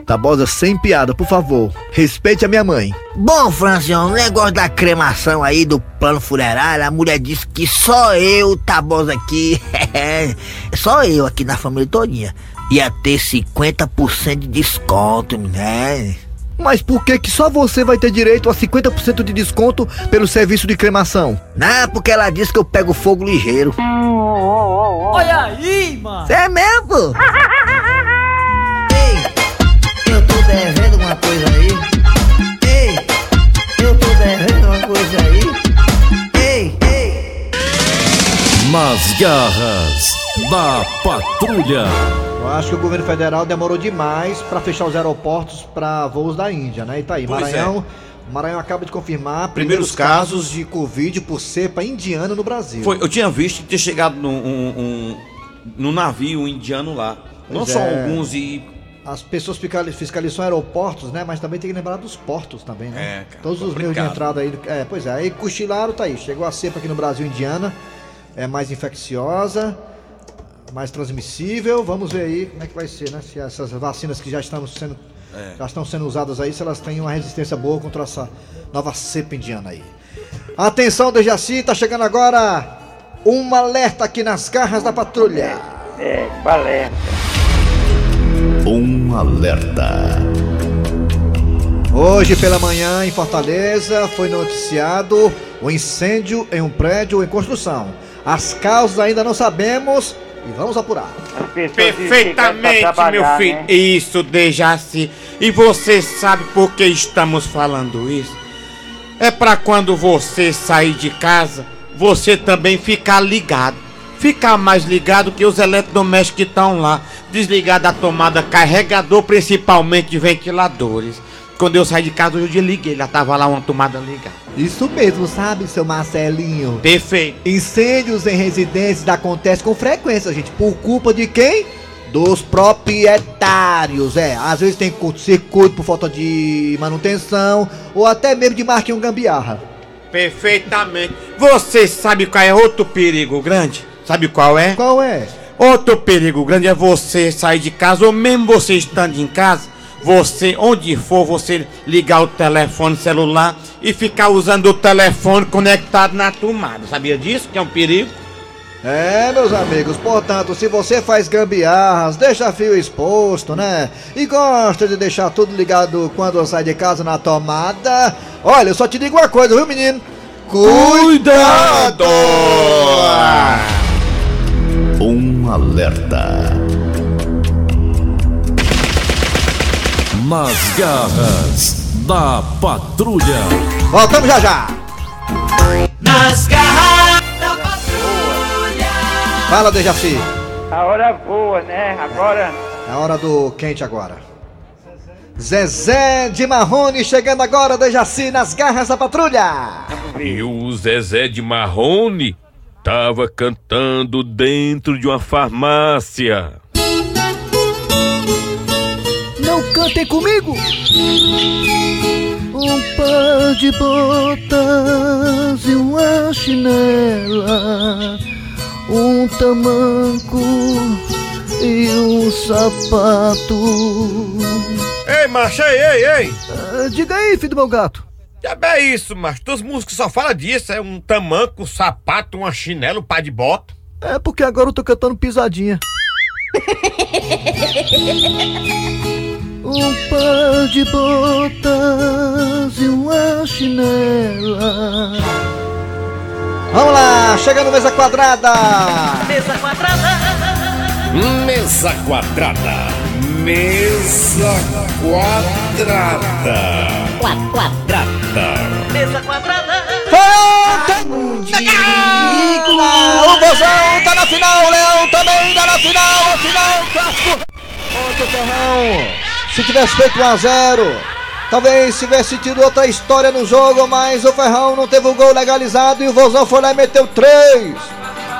Tabosa, 0.04 0.46
sem 0.46 0.76
piada, 0.76 1.14
por 1.14 1.26
favor. 1.26 1.72
Respeite 1.92 2.44
a 2.44 2.48
minha 2.48 2.62
mãe. 2.62 2.94
Bom, 3.16 3.50
Francião, 3.50 4.08
o 4.08 4.12
negócio 4.12 4.52
da 4.52 4.68
cremação 4.68 5.42
aí 5.42 5.64
do 5.64 5.80
plano 5.80 6.20
funerário, 6.20 6.86
a 6.86 6.90
mulher 6.90 7.18
disse 7.18 7.46
que 7.46 7.66
só 7.66 8.14
eu, 8.14 8.56
Tabosa 8.56 9.14
aqui, 9.14 9.60
só 10.74 11.04
eu 11.04 11.26
aqui 11.26 11.44
na 11.44 11.56
família 11.56 11.86
todinha, 11.86 12.34
ia 12.70 12.90
ter 13.02 13.18
50% 13.18 14.36
de 14.36 14.48
desconto, 14.48 15.38
né? 15.38 16.16
Mas 16.58 16.82
por 16.82 17.04
que 17.04 17.18
que 17.18 17.30
só 17.30 17.50
você 17.50 17.84
vai 17.84 17.98
ter 17.98 18.10
direito 18.10 18.48
a 18.48 18.54
50% 18.54 19.22
de 19.22 19.32
desconto 19.32 19.88
pelo 20.10 20.26
serviço 20.26 20.66
de 20.66 20.76
cremação? 20.76 21.38
Não, 21.56 21.88
porque 21.88 22.10
ela 22.10 22.30
disse 22.30 22.52
que 22.52 22.58
eu 22.58 22.64
pego 22.64 22.92
fogo 22.92 23.24
ligeiro. 23.24 23.74
Olha 23.78 25.40
aí, 25.40 25.96
mano. 25.96 26.26
Cê 26.26 26.34
é 26.34 26.48
mesmo, 26.48 27.14
devendo 30.46 30.96
uma 30.96 31.16
coisa 31.16 31.44
aí. 31.48 31.68
Ei, 32.66 32.96
eu 33.84 33.96
tô 33.98 34.06
devendo 34.06 34.66
uma 34.66 34.86
coisa 34.86 35.16
aí. 35.22 35.40
Ei, 36.40 36.76
ei. 36.88 37.50
Nas 38.70 39.12
garras 39.18 40.14
da 40.50 40.84
Patrulha. 41.02 41.84
Eu 42.40 42.48
acho 42.52 42.68
que 42.70 42.74
o 42.74 42.78
governo 42.78 43.06
federal 43.06 43.46
demorou 43.46 43.78
demais 43.78 44.38
para 44.42 44.60
fechar 44.60 44.84
os 44.84 44.94
aeroportos 44.94 45.62
para 45.74 46.06
voos 46.08 46.36
da 46.36 46.52
Índia, 46.52 46.84
né? 46.84 47.00
E 47.00 47.02
tá 47.02 47.14
aí, 47.14 47.26
Pois 47.26 47.40
Maranhão. 47.40 47.84
Maranhão 48.32 48.58
acaba 48.58 48.84
de 48.86 48.90
confirmar 48.92 49.48
Primeiros 49.48 49.90
primeiros 49.92 49.94
casos 49.94 50.50
de 50.50 50.64
Covid 50.64 51.20
por 51.22 51.40
cepa 51.40 51.84
indiana 51.84 52.34
no 52.34 52.42
Brasil. 52.42 52.82
Foi, 52.82 52.96
eu 53.00 53.08
tinha 53.08 53.28
visto 53.30 53.58
que 53.62 53.68
tinha 53.68 53.78
chegado 53.78 54.16
num, 54.16 54.30
um, 54.30 54.68
um- 54.78 55.16
num 55.76 55.92
navio 55.92 56.48
indiano 56.48 56.94
lá. 56.94 57.16
Não 57.50 57.60
Pois 57.60 57.70
só 57.70 57.78
é. 57.80 58.02
alguns 58.02 58.32
e. 58.34 58.62
As 59.06 59.22
pessoas 59.22 59.58
fiscali- 59.58 59.92
fiscalizam 59.92 60.42
aeroportos, 60.44 61.12
né? 61.12 61.24
Mas 61.26 61.38
também 61.38 61.60
tem 61.60 61.68
que 61.70 61.76
lembrar 61.76 61.96
dos 61.96 62.16
portos 62.16 62.62
também, 62.62 62.88
né? 62.90 63.02
É, 63.20 63.24
cara, 63.30 63.42
Todos 63.42 63.60
os 63.60 63.74
meios 63.74 63.94
de 63.94 64.00
complicado. 64.00 64.40
entrada 64.40 64.40
aí. 64.40 64.58
É, 64.66 64.86
pois 64.88 65.04
é. 65.06 65.12
Aí 65.12 65.30
cochilaram, 65.30 65.92
tá 65.92 66.04
aí. 66.04 66.16
Chegou 66.16 66.46
a 66.46 66.50
cepa 66.50 66.78
aqui 66.78 66.88
no 66.88 66.94
Brasil 66.94 67.26
indiana. 67.26 67.72
É 68.34 68.46
mais 68.46 68.70
infecciosa, 68.70 69.76
mais 70.72 70.90
transmissível. 70.90 71.84
Vamos 71.84 72.10
ver 72.12 72.22
aí 72.22 72.46
como 72.46 72.62
é 72.62 72.66
que 72.66 72.74
vai 72.74 72.88
ser, 72.88 73.10
né? 73.10 73.20
Se 73.20 73.38
essas 73.38 73.70
vacinas 73.72 74.20
que 74.22 74.30
já 74.30 74.40
estão 74.40 74.66
sendo, 74.66 74.96
É. 75.34 75.52
já 75.58 75.66
estão 75.66 75.84
sendo 75.84 76.06
usadas 76.06 76.40
aí, 76.40 76.52
se 76.52 76.62
elas 76.62 76.80
têm 76.80 77.00
uma 77.00 77.12
resistência 77.12 77.56
boa 77.56 77.78
contra 77.80 78.04
essa 78.04 78.28
nova 78.72 78.94
cepa 78.94 79.34
indiana 79.34 79.70
aí. 79.70 79.84
Atenção, 80.56 81.12
Dejaci, 81.12 81.62
tá 81.62 81.74
chegando 81.74 82.04
agora 82.04 82.78
um 83.26 83.54
alerta 83.54 84.04
aqui 84.04 84.22
nas 84.22 84.48
garras 84.48 84.82
da 84.82 84.92
patrulha. 84.92 85.58
É, 85.98 86.26
balé. 86.42 86.90
Um 88.74 89.16
alerta. 89.16 90.18
Hoje 91.94 92.34
pela 92.34 92.58
manhã, 92.58 93.06
em 93.06 93.10
Fortaleza, 93.12 94.08
foi 94.08 94.28
noticiado 94.28 95.32
o 95.62 95.70
incêndio 95.70 96.48
em 96.50 96.60
um 96.60 96.68
prédio 96.68 97.22
em 97.22 97.26
construção. 97.28 97.94
As 98.26 98.52
causas 98.52 98.98
ainda 98.98 99.22
não 99.22 99.32
sabemos 99.32 100.16
e 100.44 100.50
vamos 100.58 100.76
apurar. 100.76 101.08
Perfeitamente, 101.54 102.82
meu 103.12 103.24
filho. 103.36 103.54
né? 103.58 103.64
Isso, 103.68 104.24
Dejaci. 104.24 105.08
E 105.40 105.52
você 105.52 106.02
sabe 106.02 106.42
por 106.52 106.72
que 106.72 106.84
estamos 106.84 107.46
falando 107.46 108.10
isso? 108.10 108.36
É 109.20 109.30
pra 109.30 109.56
quando 109.56 109.94
você 109.94 110.52
sair 110.52 110.94
de 110.94 111.10
casa, 111.10 111.64
você 111.96 112.36
também 112.36 112.76
ficar 112.76 113.20
ligado. 113.20 113.84
Ficar 114.18 114.56
mais 114.56 114.84
ligado 114.84 115.30
que 115.30 115.44
os 115.44 115.58
eletrodomésticos 115.58 116.36
que 116.44 116.48
estão 116.48 116.80
lá. 116.80 117.02
Desligar 117.34 117.80
da 117.80 117.92
tomada 117.92 118.44
carregador, 118.44 119.20
principalmente 119.24 120.08
de 120.08 120.20
ventiladores. 120.20 121.20
Quando 121.58 121.74
eu 121.74 121.84
saí 121.84 122.04
de 122.04 122.12
casa, 122.12 122.38
eu 122.38 122.46
desliguei, 122.46 122.94
já 122.94 123.08
tava 123.08 123.36
lá 123.36 123.48
uma 123.48 123.60
tomada 123.60 123.98
ligada. 123.98 124.36
Isso 124.56 124.88
mesmo, 124.88 125.26
sabe, 125.26 125.66
seu 125.66 125.84
Marcelinho? 125.84 126.78
Perfeito. 126.80 127.38
Incêndios 127.44 128.24
em 128.28 128.36
residências 128.36 129.08
acontecem 129.08 129.64
com 129.64 129.74
frequência, 129.74 130.32
gente. 130.32 130.52
Por 130.52 130.76
culpa 130.76 131.12
de 131.12 131.26
quem? 131.26 131.66
Dos 132.12 132.40
proprietários, 132.40 134.16
é. 134.16 134.36
Às 134.36 134.60
vezes 134.60 134.76
tem 134.76 134.92
curto-circuito 134.92 135.74
por 135.74 135.84
falta 135.84 136.08
de 136.08 136.76
manutenção 136.78 137.68
ou 137.96 138.06
até 138.06 138.36
mesmo 138.36 138.54
de 138.54 138.62
marquinhos 138.62 139.00
gambiarra. 139.00 139.60
Perfeitamente. 140.12 141.12
Você 141.36 141.88
sabe 141.88 142.26
qual 142.26 142.44
é 142.44 142.54
outro 142.54 142.84
perigo 142.84 143.42
grande? 143.42 143.84
Sabe 144.06 144.28
qual 144.28 144.56
é? 144.56 144.76
Qual 144.76 145.02
é? 145.02 145.26
Outro 145.58 145.96
perigo 145.96 146.44
grande 146.44 146.66
é 146.66 146.74
você 146.74 147.30
sair 147.30 147.58
de 147.58 147.70
casa, 147.70 148.04
ou 148.04 148.12
mesmo 148.12 148.46
você 148.46 148.74
estando 148.74 149.18
em 149.20 149.26
casa, 149.26 149.68
você, 150.02 150.54
onde 150.58 150.96
for, 150.96 151.24
você 151.24 151.66
ligar 151.86 152.22
o 152.22 152.26
telefone 152.26 152.96
celular 152.96 153.56
e 153.80 153.92
ficar 153.92 154.28
usando 154.28 154.66
o 154.66 154.74
telefone 154.74 155.46
conectado 155.46 156.14
na 156.14 156.30
tomada. 156.30 156.86
Sabia 156.86 157.16
disso? 157.16 157.48
Que 157.50 157.58
é 157.58 157.62
um 157.62 157.66
perigo? 157.66 158.10
É, 158.84 159.32
meus 159.32 159.50
amigos, 159.50 159.96
portanto, 159.96 160.54
se 160.54 160.68
você 160.68 161.00
faz 161.00 161.26
gambiarras, 161.26 162.18
deixa 162.18 162.52
fio 162.52 162.76
exposto, 162.76 163.56
né? 163.56 163.88
E 164.14 164.26
gosta 164.26 164.86
de 164.86 164.94
deixar 164.94 165.30
tudo 165.30 165.56
ligado 165.56 166.12
quando 166.14 166.44
sai 166.44 166.62
de 166.64 166.74
casa 166.74 167.02
na 167.02 167.16
tomada, 167.16 168.14
olha, 168.44 168.68
eu 168.68 168.74
só 168.74 168.86
te 168.86 168.98
digo 168.98 169.16
uma 169.16 169.26
coisa, 169.26 169.56
viu, 169.56 169.66
menino? 169.66 170.02
Cuidado! 170.50 172.04
Um 175.44 175.52
alerta. 175.52 176.50
Nas 180.26 180.78
garras 180.78 181.92
da 182.06 182.42
Patrulha. 182.62 183.42
Voltamos 183.90 184.26
já 184.26 184.40
já! 184.40 184.66
Nas 186.00 186.48
garras 186.48 187.22
da 187.38 187.56
patrulha. 187.56 188.86
Fala, 189.50 189.70
Dejaci. 189.70 190.16
A 190.70 190.84
hora 190.84 191.12
voa, 191.12 191.60
né? 191.60 191.98
Agora. 192.00 192.50
É 192.88 192.92
a 192.92 192.96
hora 192.96 193.18
do 193.18 193.50
quente 193.50 193.84
agora. 193.84 194.16
Zezé 195.38 196.30
de 196.30 196.46
Marrone 196.46 197.04
chegando 197.04 197.42
agora, 197.42 197.76
Dejaci, 197.76 198.30
nas 198.30 198.54
garras 198.54 198.88
da 198.88 198.96
patrulha. 198.96 199.84
E 200.18 200.42
o 200.42 200.72
Zezé 200.72 201.28
de 201.28 201.42
Marrone 201.42 202.34
tava 202.84 203.26
cantando 203.26 204.22
dentro 204.22 205.00
de 205.00 205.06
uma 205.06 205.18
farmácia. 205.18 206.60
Não 209.40 209.72
cantem 209.72 210.06
comigo! 210.06 210.54
Um 212.54 212.96
par 212.96 213.54
de 213.58 213.72
botas 213.78 215.64
e 215.66 215.74
uma 215.74 216.32
chinela, 216.34 218.18
um 218.90 219.26
tamanco 219.28 220.42
e 221.62 221.88
um 221.88 222.30
sapato. 222.30 223.54
Ei, 225.08 225.26
macho, 225.28 225.62
ei, 225.62 225.78
ei, 225.78 226.04
ei! 226.04 226.34
Ah, 226.50 226.88
diga 226.90 227.16
aí, 227.16 227.38
filho 227.38 227.50
do 227.50 227.56
meu 227.56 227.68
gato. 227.68 228.13
Já 228.44 228.58
é 228.74 228.80
isso, 228.80 229.16
macho. 229.16 229.42
Tuas 229.42 229.62
músicas 229.62 229.96
só 229.96 230.10
falam 230.10 230.34
disso. 230.34 230.70
É 230.70 230.78
um 230.78 231.00
tamanco, 231.00 231.62
um 231.62 231.66
sapato, 231.66 232.36
uma 232.36 232.52
chinela, 232.52 233.00
um 233.00 233.02
pá 233.02 233.18
de 233.20 233.30
bota. 233.30 233.72
É 234.02 234.18
porque 234.18 234.42
agora 234.42 234.68
eu 234.68 234.72
tô 234.72 234.84
cantando 234.84 235.16
pisadinha. 235.16 235.80
Um 239.66 239.94
par 240.10 240.68
de 240.70 240.84
botas 240.84 242.78
e 242.78 242.86
uma 242.86 243.46
chinela. 243.46 245.12
Vamos 246.70 246.92
lá, 246.92 247.38
chegando 247.38 247.72
mesa 247.72 247.90
quadrada. 247.90 248.52
Mesa 249.26 249.58
quadrada. 249.58 250.08
Mesa 251.46 251.94
quadrada. 252.06 253.03
Mesa 253.44 254.54
quadrada. 255.02 256.56
Quadrada. 257.20 258.54
Mesa 258.90 259.20
quadrada. 259.20 259.84
O 263.26 263.40
Bozão 263.40 264.02
tá 264.02 264.14
na 264.14 264.26
final, 264.26 264.64
o 264.64 264.70
Leão 264.70 265.08
também 265.10 265.54
tá 265.54 265.66
na 265.66 265.78
final, 265.78 266.32
a 266.32 266.38
final, 266.38 266.86
clássico. 266.90 267.38
Outro 268.08 268.26
Ferrão, 268.28 269.08
se 269.54 269.62
tivesse 269.62 269.94
feito 269.94 270.18
1x0, 270.18 270.96
talvez 271.50 271.98
tivesse 271.98 272.38
tido 272.38 272.62
outra 272.62 272.86
história 272.86 273.30
no 273.30 273.44
jogo, 273.44 273.86
mas 273.86 274.24
o 274.24 274.32
Ferrão 274.32 274.74
não 274.74 274.88
teve 274.88 275.06
o 275.06 275.14
gol 275.14 275.34
legalizado 275.34 276.02
e 276.02 276.08
o 276.08 276.14
Vozão 276.14 276.46
foi 276.46 276.62
lá 276.62 276.72
e 276.72 276.76
meteu 276.76 277.06
3. 277.06 277.74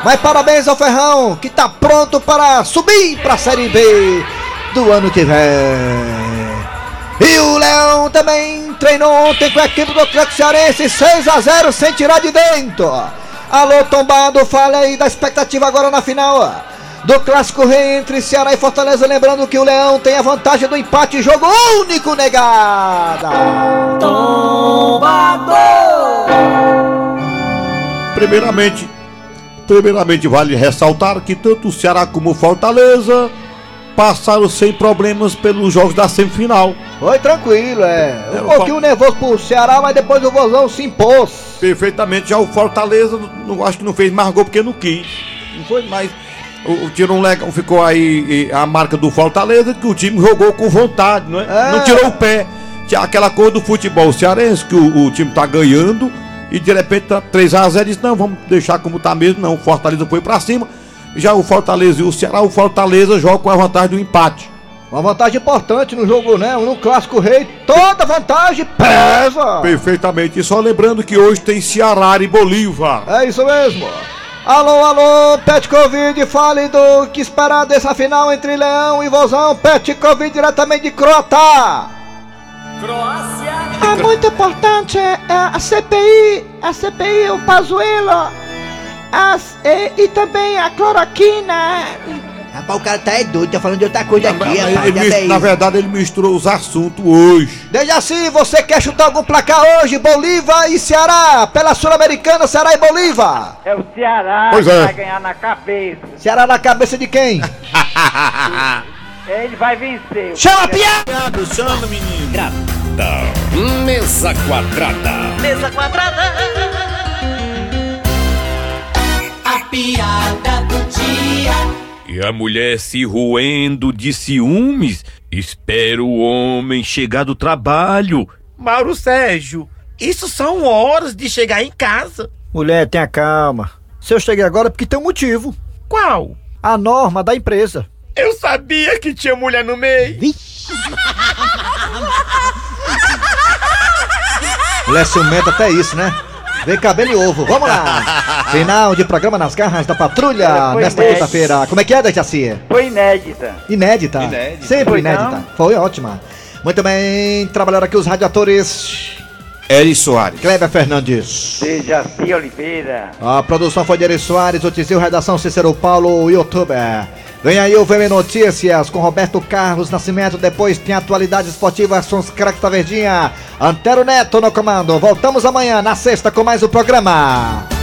Mas 0.03 0.19
parabéns 0.21 0.67
ao 0.67 0.77
Ferrão, 0.77 1.37
que 1.37 1.51
tá 1.51 1.69
pronto 1.69 2.23
para 2.23 2.65
subir 2.65 3.19
pra 3.19 3.37
Série 3.37 3.69
B 3.69 4.25
do 4.75 4.93
ano 4.93 5.11
que 5.11 5.25
vem. 5.25 5.37
E 7.21 7.39
o 7.39 7.57
Leão 7.57 8.11
também 8.11 8.75
treinou 8.75 9.11
ontem 9.11 9.49
com 9.51 9.61
a 9.61 9.67
equipe 9.67 9.93
do 9.93 10.01
Atlético 10.01 10.35
Cearense 10.35 10.91
6 10.91 11.29
a 11.29 11.41
0 11.41 11.73
sem 11.73 11.93
tirar 11.93 12.21
de 12.21 12.33
dentro. 12.33 12.93
Alô 13.51 13.85
Tombado, 13.85 14.45
fala 14.45 14.79
aí 14.79 14.97
da 14.97 15.07
expectativa 15.07 15.67
agora 15.67 15.91
na 15.91 16.03
final 16.03 16.65
do 17.05 17.21
clássico 17.21 17.65
rei 17.67 17.99
entre 17.99 18.21
Ceará 18.21 18.53
e 18.53 18.57
Fortaleza. 18.57 19.07
Lembrando 19.07 19.47
que 19.47 19.59
o 19.59 19.63
Leão 19.63 20.01
tem 20.01 20.17
a 20.17 20.23
vantagem 20.23 20.69
do 20.69 20.77
empate, 20.77 21.23
jogo 21.23 21.47
único 21.81 22.15
negada. 22.17 23.29
Primeiramente, 28.17 28.89
primeiramente 29.69 30.27
vale 30.27 30.57
ressaltar 30.57 31.21
que 31.21 31.37
tanto 31.37 31.69
o 31.69 31.73
Ceará 31.73 32.07
como 32.07 32.31
o 32.31 32.35
Fortaleza 32.35 33.31
passaram 33.97 34.49
sem 34.49 34.73
problemas 34.73 35.35
pelos 35.35 35.73
jogos 35.73 35.95
da 35.95 36.09
semifinal. 36.09 36.75
Foi 36.99 37.19
tranquilo, 37.19 37.83
é. 37.83 38.31
Um 38.43 38.49
pouquinho 38.49 38.81
nervoso 38.81 39.17
pro 39.17 39.39
Ceará, 39.39 39.81
mas 39.81 39.95
depois 39.95 40.23
o 40.25 40.31
Vozão 40.31 40.69
se 40.69 40.83
impôs. 40.85 41.31
Perfeitamente, 41.61 42.31
já 42.31 42.39
o 42.39 42.47
Fortaleza, 42.47 43.19
não 43.47 43.65
acho 43.65 43.79
que 43.79 43.85
não 43.85 43.95
fez 43.95 44.13
mais 44.13 44.31
gol 44.31 44.45
porque 44.45 44.63
não 44.63 44.73
quis. 44.73 45.07
Não 45.57 45.65
foi 45.65 45.87
mais. 45.89 46.11
O, 46.65 46.87
o 46.87 46.91
tirou 46.91 47.19
um 47.19 47.21
legal, 47.21 47.51
ficou 47.53 47.85
aí 47.85 48.51
a 48.53 48.67
marca 48.67 48.97
do 48.97 49.11
Fortaleza 49.11 49.75
que 49.75 49.87
o 49.87 49.95
time 49.95 50.21
jogou 50.21 50.53
com 50.53 50.69
vontade, 50.69 51.31
não 51.31 51.41
é? 51.41 51.45
É. 51.45 51.73
Não 51.73 51.85
tirou 51.85 52.07
o 52.07 52.13
pé. 52.13 52.47
Tinha 52.87 53.01
aquela 53.01 53.31
coisa 53.31 53.53
do 53.53 53.61
futebol 53.61 54.13
cearense 54.13 54.65
que 54.65 54.75
o, 54.75 55.07
o 55.07 55.11
time 55.11 55.31
tá 55.31 55.47
ganhando 55.47 56.13
e 56.51 56.61
de 56.61 56.73
repente 56.73 57.07
tá 57.07 57.21
3x0 57.21 57.85
disse: 57.85 58.01
não, 58.03 58.15
vamos 58.15 58.39
deixar 58.49 58.79
como 58.79 58.99
tá 58.99 59.15
mesmo. 59.15 59.41
Não, 59.41 59.55
o 59.55 59.59
Fortaleza 59.59 60.07
foi 60.07 60.21
pra 60.21 60.39
cima. 60.41 60.69
Já 61.17 61.33
o 61.35 61.43
Fortaleza 61.43 62.01
e 62.01 62.05
o 62.05 62.13
Ceará, 62.13 62.41
o 62.43 62.51
Fortaleza 62.51 63.19
joga 63.19 63.39
com 63.39 63.51
a 63.51 63.57
vantagem 63.57 63.91
do 63.91 64.01
empate. 64.01 64.51
Uma 64.91 65.03
vantagem 65.03 65.41
importante 65.41 65.97
no 65.97 66.07
jogo, 66.07 66.39
né? 66.39 66.57
No 66.57 66.77
clássico 66.77 67.19
rei, 67.19 67.45
toda 67.67 68.07
vantagem 68.07 68.65
pesa. 68.65 69.61
Perfeitamente. 69.61 70.39
E 70.39 70.45
só 70.45 70.61
lembrando 70.61 71.03
que 71.03 71.19
hoje 71.19 71.41
tem 71.41 71.61
Ceará 71.61 72.17
e 72.21 72.29
Bolívar. 72.29 73.03
É 73.09 73.25
isso 73.25 73.45
mesmo. 73.45 73.89
Alô, 74.47 74.85
alô, 74.85 75.39
Pet 75.39 75.69
Covid, 75.69 76.27
fale 76.27 76.69
do 76.69 77.07
que 77.13 77.21
esperar 77.21 77.65
dessa 77.65 77.95
final 77.95 78.31
entre 78.31 78.57
Leão 78.57 79.03
e 79.03 79.09
Vozão. 79.09 79.57
Pet 79.57 79.95
Covid 79.95 80.31
diretamente 80.31 80.83
de 80.83 80.91
Crota. 80.91 81.37
É 83.83 84.03
muito 84.03 84.27
importante 84.27 84.99
é, 84.99 85.19
a 85.29 85.59
CPI, 85.59 86.45
a 86.61 86.73
CPI, 86.73 87.31
o 87.31 87.39
Pazuello, 87.47 88.31
as, 89.15 89.57
e, 89.65 90.03
e 90.03 90.09
também 90.09 90.59
a 90.59 90.71
cloroquina. 90.71 91.85
Rapaz, 92.53 92.81
o 92.81 92.85
cara 92.85 92.99
tá 93.01 93.13
é 93.13 93.25
doido, 93.25 93.51
tá 93.51 93.59
falando 93.61 93.79
de 93.79 93.85
outra 93.85 94.05
coisa 94.05 94.31
aqui, 94.31 94.59
rapaz. 94.59 94.87
Ele 94.87 95.01
mis- 95.01 95.11
bem. 95.13 95.27
na 95.27 95.39
verdade, 95.39 95.79
ele 95.79 95.89
misturou 95.89 96.37
os 96.37 96.47
assuntos 96.47 97.05
hoje. 97.05 97.67
Desde 97.71 97.91
assim, 97.91 98.31
você 98.31 98.63
quer 98.63 98.81
chutar 98.81 99.07
algum 99.07 99.25
placar 99.25 99.61
hoje? 99.83 99.99
Bolívar 99.99 100.71
e 100.71 100.79
Ceará, 100.79 101.49
pela 101.49 101.75
Sul-Americana, 101.75 102.47
Ceará 102.47 102.73
e 102.75 102.77
Bolívar. 102.79 103.57
É 103.65 103.75
o 103.75 103.85
Ceará 103.93 104.51
Pois 104.53 104.67
que 104.67 104.73
é. 104.73 104.85
vai 104.85 104.95
ganhar 104.95 105.21
na 105.21 105.35
cabeça. 105.35 105.99
Ceará 106.17 106.47
na 106.47 106.59
cabeça 106.59 106.97
de 106.97 107.09
quem? 107.09 107.41
Ele 109.27 109.57
vai 109.57 109.75
vencer. 109.75 110.37
Chama 110.37 110.65
a 110.65 110.69
piada! 110.69 111.47
Chama, 111.53 111.87
menino. 111.87 112.25
Mesa 113.85 114.33
quadrada. 114.47 115.11
Mesa 115.41 115.71
quadrada. 115.71 116.84
A 119.75 119.77
piada 119.77 120.61
do 120.69 120.85
dia. 120.89 121.53
E 122.07 122.25
a 122.25 122.31
mulher 122.31 122.79
se 122.79 123.05
roendo 123.05 123.93
de 123.93 124.13
ciúmes, 124.13 125.05
espera 125.33 126.01
o 126.01 126.21
homem 126.21 126.85
chegar 126.85 127.25
do 127.25 127.35
trabalho. 127.35 128.29
Mauro 128.57 128.95
Sérgio, 128.95 129.69
isso 130.01 130.29
são 130.29 130.63
horas 130.63 131.17
de 131.17 131.29
chegar 131.29 131.61
em 131.61 131.73
casa. 131.73 132.31
Mulher, 132.53 132.89
tenha 132.89 133.09
calma. 133.09 133.73
Se 134.01 134.15
eu 134.15 134.21
cheguei 134.21 134.45
agora 134.45 134.69
é 134.69 134.71
porque 134.71 134.87
tem 134.87 134.97
um 134.97 135.03
motivo. 135.03 135.53
Qual? 135.89 136.37
A 136.63 136.79
norma 136.79 137.25
da 137.25 137.35
empresa. 137.35 137.85
Eu 138.15 138.33
sabia 138.35 139.01
que 139.01 139.13
tinha 139.13 139.35
mulher 139.35 139.65
no 139.65 139.77
meio. 139.77 140.21
Mulher 144.87 145.05
ciumenta 145.05 145.51
até 145.51 145.69
isso, 145.69 145.97
né? 145.97 146.15
Vem 146.67 146.79
cabelo 146.79 147.13
e 147.13 147.15
ovo, 147.15 147.45
vamos 147.45 147.69
lá! 147.69 148.47
Final 148.51 148.97
de 148.97 149.05
programa 149.05 149.37
nas 149.37 149.55
garras 149.55 149.85
da 149.87 149.95
patrulha 149.95 150.71
foi 150.73 150.83
nesta 150.83 151.03
inédita. 151.03 151.21
quinta-feira. 151.27 151.67
Como 151.67 151.81
é 151.81 151.85
que 151.85 151.93
é, 151.95 152.03
Dejaci? 152.03 152.57
Foi 152.69 152.87
inédita. 152.87 153.55
Inédita. 153.69 154.23
Inédita. 154.25 154.67
Sempre 154.67 154.85
Foi 154.91 154.99
inédita. 155.01 155.31
não? 155.31 155.45
Foi 155.57 155.75
ótima. 155.75 156.21
Muito 156.63 156.83
bem, 156.83 157.47
trabalharam 157.49 157.85
aqui 157.85 157.97
os 157.97 158.07
radiadores. 158.07 159.13
Eri 159.69 159.95
Soares. 159.95 160.41
Kleber 160.41 160.69
Fernandes. 160.69 161.59
Dejaci 161.61 162.33
Oliveira. 162.35 163.11
A 163.21 163.43
produção 163.43 163.85
foi 163.85 163.99
de 163.99 164.05
Eri 164.05 164.19
Soares, 164.19 164.65
o 164.65 164.71
Tizil, 164.71 164.99
redação 164.99 165.37
Cícero 165.37 165.75
Paulo, 165.75 166.31
youtuber. 166.31 167.07
Vem 167.45 167.59
aí 167.59 167.77
o 167.77 167.85
VM 167.85 168.09
Notícias 168.09 168.89
com 168.89 169.01
Roberto 169.01 169.39
Carlos 169.39 169.91
Nascimento. 169.91 170.39
Depois 170.39 170.79
tem 170.79 170.95
atualidades 170.95 171.51
esportivas 171.51 172.07
com 172.07 172.19
os 172.19 172.31
craques 172.31 172.63
da 172.63 172.71
Verdinha. 172.71 173.33
Antero 173.61 174.03
Neto 174.03 174.41
no 174.41 174.51
comando. 174.51 174.99
Voltamos 174.99 175.45
amanhã, 175.45 175.83
na 175.83 175.95
sexta, 175.95 176.31
com 176.31 176.43
mais 176.43 176.63
o 176.63 176.71
programa. 176.71 177.74